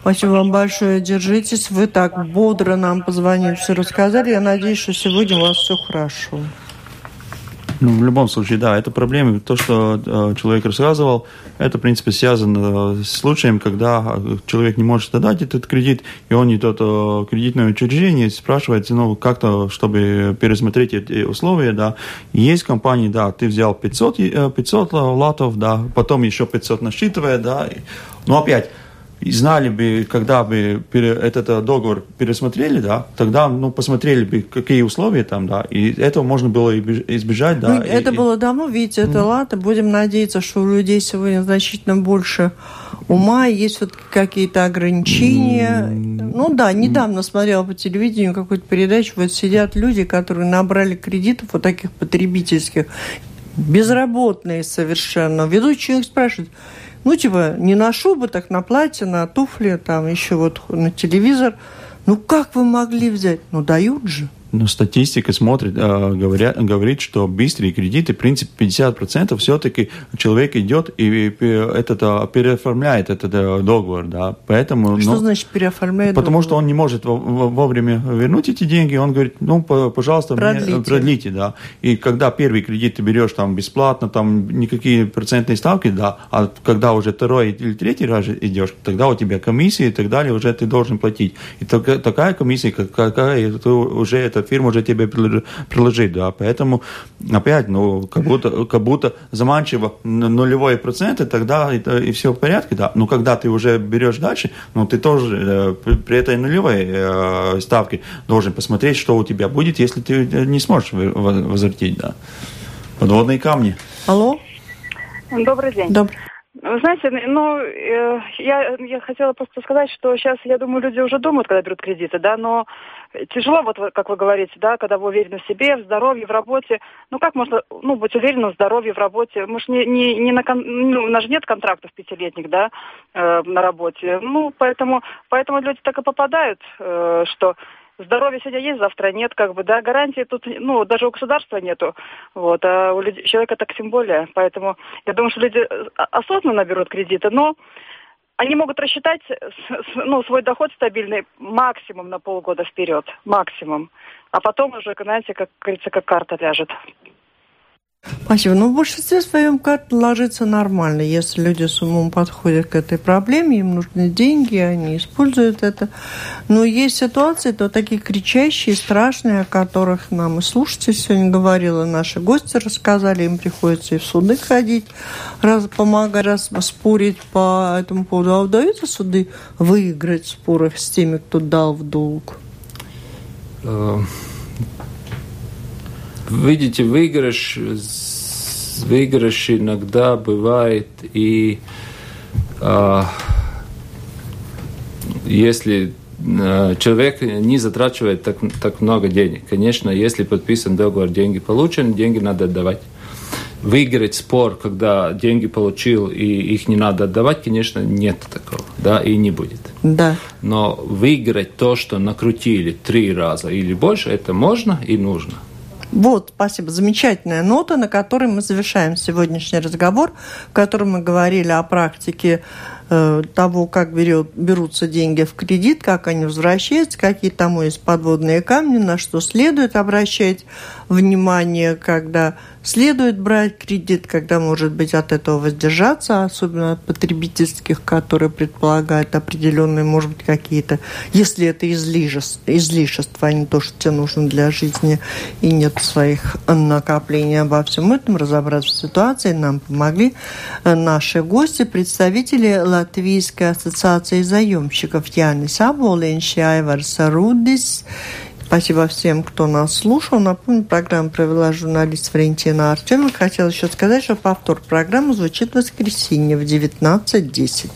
Спасибо 0.01 0.32
вам 0.32 0.51
большое. 0.51 1.01
Держитесь. 1.01 1.69
Вы 1.69 1.88
так 1.88 2.28
бодро 2.28 2.76
нам 2.76 3.03
позвонили, 3.03 3.55
все 3.55 3.73
рассказали. 3.73 4.30
Я 4.30 4.39
надеюсь, 4.39 4.80
что 4.80 4.93
сегодня 4.93 5.38
у 5.38 5.41
вас 5.41 5.57
все 5.57 5.76
хорошо. 5.76 6.39
Ну, 7.82 7.99
в 7.99 8.03
любом 8.03 8.30
случае, 8.30 8.57
да, 8.57 8.78
это 8.78 8.89
проблема. 8.89 9.41
То, 9.41 9.57
что 9.57 9.99
э, 10.05 10.36
человек 10.41 10.65
рассказывал, 10.65 11.28
это, 11.58 11.78
в 11.78 11.82
принципе, 11.82 12.12
связано 12.12 13.03
с 13.03 13.10
случаем, 13.10 13.60
когда 13.60 14.20
человек 14.45 14.78
не 14.78 14.84
может 14.84 15.16
отдать 15.16 15.41
этот 15.41 15.68
кредит, 15.68 16.03
и 16.30 16.34
он 16.34 16.53
идет 16.53 16.80
в 16.80 17.26
кредитное 17.26 17.68
учреждение, 17.68 18.30
спрашивает, 18.30 18.89
ну, 18.89 19.16
как-то, 19.16 19.70
чтобы 19.70 20.38
пересмотреть 20.39 20.93
эти 20.93 21.24
условия, 21.24 21.72
да. 21.72 21.95
есть 22.34 22.64
компании, 22.64 23.08
да, 23.08 23.32
ты 23.32 23.47
взял 23.47 23.74
500, 23.74 24.53
500 24.56 24.93
э, 24.93 24.95
латов, 24.95 25.58
да, 25.58 25.84
потом 25.95 26.24
еще 26.24 26.45
500 26.45 26.82
насчитывая, 26.82 27.38
да, 27.38 27.70
но 28.28 28.39
опять 28.41 28.70
и 29.22 29.32
знали 29.32 29.70
бы, 29.70 30.05
когда 30.09 30.43
бы 30.43 30.84
этот 30.91 31.49
э, 31.49 31.61
договор 31.61 32.05
пересмотрели, 32.18 32.80
да, 32.80 33.07
тогда, 33.16 33.47
ну, 33.47 33.72
посмотрели 33.72 34.24
бы, 34.24 34.41
какие 34.41 34.82
условия 34.82 35.24
там, 35.24 35.47
да, 35.47 35.66
и 35.70 35.93
этого 35.99 36.24
можно 36.24 36.49
было 36.49 36.78
избежать, 36.78 37.59
да. 37.59 37.76
Ну, 37.76 37.84
и, 37.84 37.88
это 37.88 38.11
и... 38.11 38.16
было 38.16 38.38
давно, 38.38 38.68
видите, 38.68 39.01
это 39.01 39.20
mm. 39.20 39.24
лата. 39.24 39.57
Будем 39.57 39.89
надеяться, 39.89 40.41
что 40.41 40.61
у 40.61 40.76
людей 40.76 40.99
сегодня 40.99 41.41
значительно 41.41 41.97
больше 41.97 42.51
ума, 43.07 43.45
есть 43.45 43.82
вот 43.82 43.93
какие-то 43.93 44.66
ограничения. 44.66 45.89
Mm. 45.89 46.32
Ну 46.36 46.53
да, 46.53 46.72
недавно 46.74 47.22
смотрела 47.22 47.63
по 47.63 47.74
телевидению 47.74 48.34
какую-то 48.34 48.68
передачу, 48.68 49.13
вот 49.16 49.32
сидят 49.32 49.76
люди, 49.76 50.03
которые 50.03 50.47
набрали 50.47 50.95
кредитов 50.95 51.49
вот 51.53 51.61
таких 51.61 51.91
потребительских, 51.91 52.86
безработные 53.57 54.63
совершенно. 54.63 55.47
Ведущий 55.47 55.97
их 55.97 56.05
спрашивает, 56.05 56.49
ну, 57.06 57.16
типа, 57.16 57.56
не 57.58 57.76
на 57.76 57.93
шубу, 57.93 58.28
так 58.28 58.49
на 58.49 58.64
платье, 58.64 59.06
на 59.06 59.28
туфли, 59.28 59.80
там 59.84 60.08
еще 60.08 60.36
вот 60.36 60.62
на 60.70 60.89
телевизор. 60.89 61.53
Ну, 62.08 62.18
как 62.18 62.56
вы 62.56 62.64
могли 62.64 63.12
взять? 63.12 63.39
Ну, 63.51 63.62
дают 63.62 64.08
же. 64.08 64.28
Ну, 64.58 64.68
статистика 64.68 65.34
смотрит, 65.34 65.74
э, 65.78 66.14
говорят, 66.14 66.58
говорит, 66.64 67.01
что 67.01 67.28
быстрые 67.28 67.74
кредиты, 67.74 68.14
в 68.14 68.18
принципе, 68.18 68.66
50% 68.66 69.38
все-таки 69.38 69.89
человек 70.18 70.56
идет 70.56 70.89
и 70.97 71.36
этот, 71.39 71.99
а, 72.03 72.26
переоформляет 72.28 73.10
этот 73.10 73.34
э, 73.34 73.62
договор, 73.62 74.06
да, 74.06 74.36
поэтому... 74.47 74.99
Что 75.01 75.12
ну, 75.12 75.18
значит 75.18 75.47
переоформляет 75.47 76.16
Потому 76.16 76.38
договор? 76.38 76.43
что 76.43 76.56
он 76.56 76.68
не 76.68 76.74
может 76.74 77.06
вовремя 77.06 78.01
вернуть 78.06 78.49
эти 78.49 78.64
деньги, 78.64 78.95
он 78.95 79.12
говорит, 79.12 79.36
ну, 79.41 79.62
пожалуйста, 79.62 80.36
продлите. 80.36 80.76
Мне, 80.76 80.84
продлите, 80.84 81.30
да. 81.32 81.53
И 81.82 81.97
когда 81.97 82.32
первый 82.32 82.62
кредит 82.62 82.95
ты 82.95 83.01
берешь 83.01 83.34
там 83.34 83.56
бесплатно, 83.56 84.10
там 84.10 84.49
никакие 84.49 85.06
процентные 85.06 85.58
ставки, 85.58 85.89
да, 85.89 86.18
а 86.32 86.49
когда 86.64 86.93
уже 86.93 87.12
второй 87.12 87.51
или 87.51 87.74
третий 87.74 88.06
раз 88.06 88.26
идешь, 88.28 88.74
тогда 88.84 89.08
у 89.08 89.16
тебя 89.16 89.39
комиссия 89.39 89.89
и 89.89 89.91
так 89.91 90.10
далее, 90.10 90.34
уже 90.34 90.53
ты 90.53 90.66
должен 90.66 90.97
платить. 90.97 91.36
И 91.60 91.66
такая 91.66 92.34
комиссия, 92.34 92.72
какая 92.72 93.51
ты 93.51 93.70
уже 93.70 94.18
это 94.18 94.44
фирма 94.49 94.69
уже 94.69 94.81
тебе 94.81 95.07
приложит, 95.07 96.13
да, 96.13 96.31
поэтому 96.31 96.81
опять, 97.33 97.67
ну, 97.67 98.07
как 98.07 98.23
будто, 98.23 98.65
как 98.65 98.81
будто 98.81 99.13
заманчиво 99.31 99.93
нулевой 100.03 100.77
процент, 100.77 101.21
и 101.21 101.25
тогда 101.25 101.73
это, 101.73 101.97
и 101.97 102.11
все 102.11 102.31
в 102.31 102.39
порядке, 102.39 102.75
да, 102.75 102.91
но 102.95 103.07
когда 103.07 103.35
ты 103.35 103.49
уже 103.49 103.77
берешь 103.77 104.17
дальше, 104.17 104.51
ну, 104.73 104.85
ты 104.85 104.97
тоже 104.97 105.75
э, 105.85 105.95
при 106.05 106.17
этой 106.17 106.37
нулевой 106.37 106.85
э, 106.87 107.59
ставке 107.61 108.01
должен 108.27 108.53
посмотреть, 108.53 108.97
что 108.97 109.17
у 109.17 109.23
тебя 109.23 109.47
будет, 109.49 109.79
если 109.79 110.01
ты 110.01 110.25
не 110.45 110.59
сможешь 110.59 110.93
возвратить, 110.93 111.97
да. 111.97 112.15
Подводные 112.99 113.39
камни. 113.39 113.75
Алло? 114.07 114.39
Добрый 115.31 115.73
день. 115.73 115.91
Добрый. 115.91 116.17
Вы 116.61 116.79
знаете, 116.79 117.09
ну, 117.27 117.57
э, 117.57 118.21
я, 118.39 118.75
я 118.79 118.99
хотела 119.01 119.33
просто 119.33 119.61
сказать, 119.61 119.89
что 119.91 120.15
сейчас, 120.15 120.37
я 120.45 120.57
думаю, 120.57 120.81
люди 120.81 120.99
уже 120.99 121.19
думают, 121.19 121.47
когда 121.47 121.61
берут 121.61 121.81
кредиты, 121.81 122.17
да, 122.17 122.37
но 122.37 122.65
тяжело, 123.30 123.61
вот 123.61 123.78
как 123.93 124.09
вы 124.09 124.16
говорите, 124.16 124.53
да, 124.57 124.78
когда 124.78 124.97
вы 124.97 125.07
уверены 125.09 125.39
в 125.39 125.47
себе, 125.47 125.78
в 125.78 125.84
здоровье, 125.84 126.26
в 126.26 126.32
работе. 126.32 126.80
Ну, 127.11 127.20
как 127.20 127.36
можно, 127.36 127.61
ну, 127.82 127.95
быть 127.95 128.16
уверенным 128.16 128.51
в 128.51 128.55
здоровье, 128.55 128.93
в 128.93 128.97
работе? 128.97 129.45
Мы 129.45 129.59
же 129.59 129.72
не, 129.72 129.86
не, 129.86 130.16
не 130.16 130.32
на, 130.32 130.43
ну, 130.53 131.03
у 131.03 131.07
нас 131.07 131.24
же 131.24 131.30
нет 131.30 131.45
контрактов 131.45 131.91
пятилетних, 131.93 132.49
да, 132.49 132.70
э, 133.13 133.41
на 133.45 133.61
работе. 133.61 134.20
Ну, 134.22 134.53
поэтому, 134.57 135.01
поэтому 135.30 135.59
люди 135.59 135.80
так 135.84 135.97
и 135.97 136.01
попадают, 136.01 136.61
э, 136.80 137.24
что 137.28 137.55
здоровье 137.97 138.39
сегодня 138.41 138.59
есть, 138.59 138.80
завтра 138.80 139.11
нет, 139.11 139.34
как 139.36 139.53
бы, 139.53 139.63
да, 139.63 139.82
гарантии 139.82 140.24
тут, 140.24 140.45
ну, 140.45 140.86
даже 140.86 141.07
у 141.07 141.11
государства 141.11 141.57
нету, 141.57 141.95
вот, 142.34 142.63
а 142.66 142.93
у 142.93 143.01
людей, 143.01 143.24
человека 143.24 143.55
так 143.55 143.74
тем 143.74 143.89
более, 143.89 144.28
поэтому 144.34 144.76
я 145.05 145.13
думаю, 145.13 145.32
что 145.32 145.41
люди 145.41 145.59
э, 145.59 145.86
осознанно 146.11 146.66
берут 146.66 146.89
кредиты, 146.89 147.30
но 147.30 147.55
они 148.38 148.55
могут 148.55 148.79
рассчитать 148.79 149.21
ну, 149.95 150.23
свой 150.23 150.41
доход 150.41 150.71
стабильный 150.73 151.25
максимум 151.39 152.09
на 152.09 152.19
полгода 152.19 152.63
вперед, 152.63 153.05
максимум, 153.23 153.89
а 154.31 154.41
потом 154.41 154.73
уже, 154.73 154.93
знаете, 154.99 155.33
как 155.33 155.49
говорится, 155.61 155.89
как 155.89 156.05
карта 156.05 156.38
ляжет. 156.39 156.69
Спасибо. 158.26 158.56
Ну, 158.56 158.72
в 158.72 158.76
большинстве 158.76 159.22
своем 159.22 159.60
карта 159.60 159.95
ложится 159.95 160.45
нормально. 160.45 161.01
Если 161.01 161.41
люди 161.41 161.66
с 161.66 161.82
умом 161.82 162.12
подходят 162.12 162.68
к 162.68 162.76
этой 162.76 162.97
проблеме, 162.97 163.60
им 163.60 163.76
нужны 163.76 164.10
деньги, 164.10 164.58
они 164.58 164.97
используют 164.97 165.64
это. 165.64 165.89
Но 166.47 166.64
есть 166.64 166.97
ситуации, 166.97 167.51
то 167.51 167.70
такие 167.70 168.01
кричащие, 168.01 168.76
страшные, 168.76 169.41
о 169.41 169.45
которых 169.45 170.12
нам 170.12 170.39
и 170.39 170.41
слушатель 170.41 170.93
сегодня 170.93 171.30
говорила, 171.30 171.86
наши 171.86 172.20
гости 172.20 172.58
рассказали, 172.58 173.24
им 173.24 173.38
приходится 173.38 173.95
и 173.95 173.99
в 173.99 174.03
суды 174.03 174.38
ходить, 174.38 174.86
раз, 175.41 175.68
помогать, 175.68 176.26
раз 176.26 176.49
спорить 176.62 177.18
по 177.32 177.78
этому 177.80 178.06
поводу. 178.06 178.34
А 178.34 178.41
удается 178.41 178.88
суды 178.88 179.30
выиграть 179.60 180.26
споры 180.28 180.72
с 180.76 180.89
теми, 180.89 181.18
кто 181.18 181.39
дал 181.39 181.74
в 181.74 181.84
долг? 181.84 182.38
Видите, 186.30 186.84
выигрыш, 186.84 187.59
выигрыш 188.86 189.49
иногда 189.51 190.15
бывает 190.15 190.88
и 191.13 191.59
а, 192.61 193.09
если 195.26 195.93
а, 196.39 196.76
человек 196.76 197.21
не 197.21 197.57
затрачивает 197.57 198.23
так, 198.23 198.38
так 198.61 198.82
много 198.82 199.07
денег. 199.07 199.43
Конечно, 199.49 199.89
если 199.89 200.23
подписан 200.23 200.76
договор, 200.76 201.09
деньги 201.09 201.39
получены, 201.39 201.93
деньги 201.93 202.19
надо 202.19 202.45
отдавать. 202.45 202.82
Выиграть 203.61 204.13
спор, 204.13 204.59
когда 204.61 205.11
деньги 205.13 205.47
получил 205.47 206.07
и 206.07 206.23
их 206.23 206.67
не 206.67 206.76
надо 206.76 207.05
отдавать, 207.05 207.43
конечно, 207.43 207.80
нет 207.80 208.17
такого, 208.32 208.63
да, 208.78 208.99
и 208.99 209.17
не 209.17 209.32
будет. 209.32 209.59
Да. 209.82 210.17
Но 210.43 210.76
выиграть 210.76 211.57
то, 211.57 211.76
что 211.76 211.97
накрутили 211.97 212.71
три 212.71 213.11
раза 213.11 213.49
или 213.49 213.73
больше, 213.73 214.11
это 214.11 214.34
можно 214.34 214.80
и 214.86 214.97
нужно. 214.97 215.34
Вот, 215.95 216.33
спасибо. 216.35 216.71
Замечательная 216.71 217.41
нота, 217.41 217.77
на 217.77 217.87
которой 217.87 218.27
мы 218.27 218.41
завершаем 218.41 218.97
сегодняшний 218.97 219.59
разговор, 219.59 220.11
в 220.49 220.51
котором 220.51 220.91
мы 220.91 220.99
говорили 220.99 221.51
о 221.51 221.63
практике 221.63 222.43
того, 222.88 223.67
как 223.67 223.93
берет, 223.93 224.29
берутся 224.36 224.88
деньги 224.88 225.23
в 225.23 225.33
кредит, 225.33 225.81
как 225.83 226.07
они 226.07 226.25
возвращаются, 226.25 226.97
какие 226.99 227.31
тому 227.31 227.63
есть 227.63 227.81
подводные 227.81 228.41
камни, 228.41 228.77
на 228.77 228.97
что 228.97 229.21
следует 229.21 229.75
обращать 229.75 230.45
внимание, 230.88 231.75
когда 231.75 232.38
следует 232.61 233.19
брать 233.19 233.57
кредит, 233.59 234.07
когда, 234.07 234.39
может 234.39 234.71
быть, 234.71 234.93
от 234.93 235.11
этого 235.11 235.39
воздержаться, 235.39 236.23
особенно 236.23 236.73
от 236.73 236.81
потребительских, 236.81 237.83
которые 237.83 238.29
предполагают 238.29 239.15
определенные, 239.15 239.83
может 239.83 240.11
быть, 240.11 240.25
какие-то, 240.25 240.79
если 241.13 241.47
это 241.47 241.71
излишества, 241.71 242.55
излишества, 242.55 243.27
а 243.27 243.33
не 243.33 243.45
то, 243.45 243.61
что 243.61 243.77
тебе 243.77 243.91
нужно 243.91 244.27
для 244.27 244.51
жизни, 244.51 244.99
и 245.41 245.51
нет 245.51 245.77
своих 245.79 246.38
накоплений 246.47 247.41
обо 247.41 247.63
всем 247.63 247.93
этом, 247.93 248.17
разобраться 248.17 248.69
в 248.69 248.77
ситуации 248.77 249.31
нам 249.31 249.59
помогли 249.59 250.15
наши 250.63 251.21
гости, 251.21 251.63
представители 251.63 252.61
Латвийской 252.80 253.51
ассоциации 253.51 254.21
заемщиков 254.21 255.07
Янис 255.07 255.61
Аболинш 255.61 256.38
и 256.38 256.41
Айварс 256.41 256.97
Рудис 256.99 257.86
Спасибо 258.45 258.88
всем, 258.88 259.23
кто 259.23 259.47
нас 259.47 259.73
слушал. 259.73 260.19
Напомню, 260.19 260.63
программу 260.63 261.09
провела 261.09 261.51
журналист 261.51 262.13
Валентина 262.13 262.71
Артеменко. 262.71 263.17
Хотела 263.17 263.47
еще 263.47 263.67
сказать, 263.67 264.03
что 264.03 264.15
повтор 264.15 264.61
программы 264.61 265.15
звучит 265.15 265.51
в 265.51 265.55
воскресенье 265.55 266.38
в 266.38 266.41
19.10. 266.41 267.71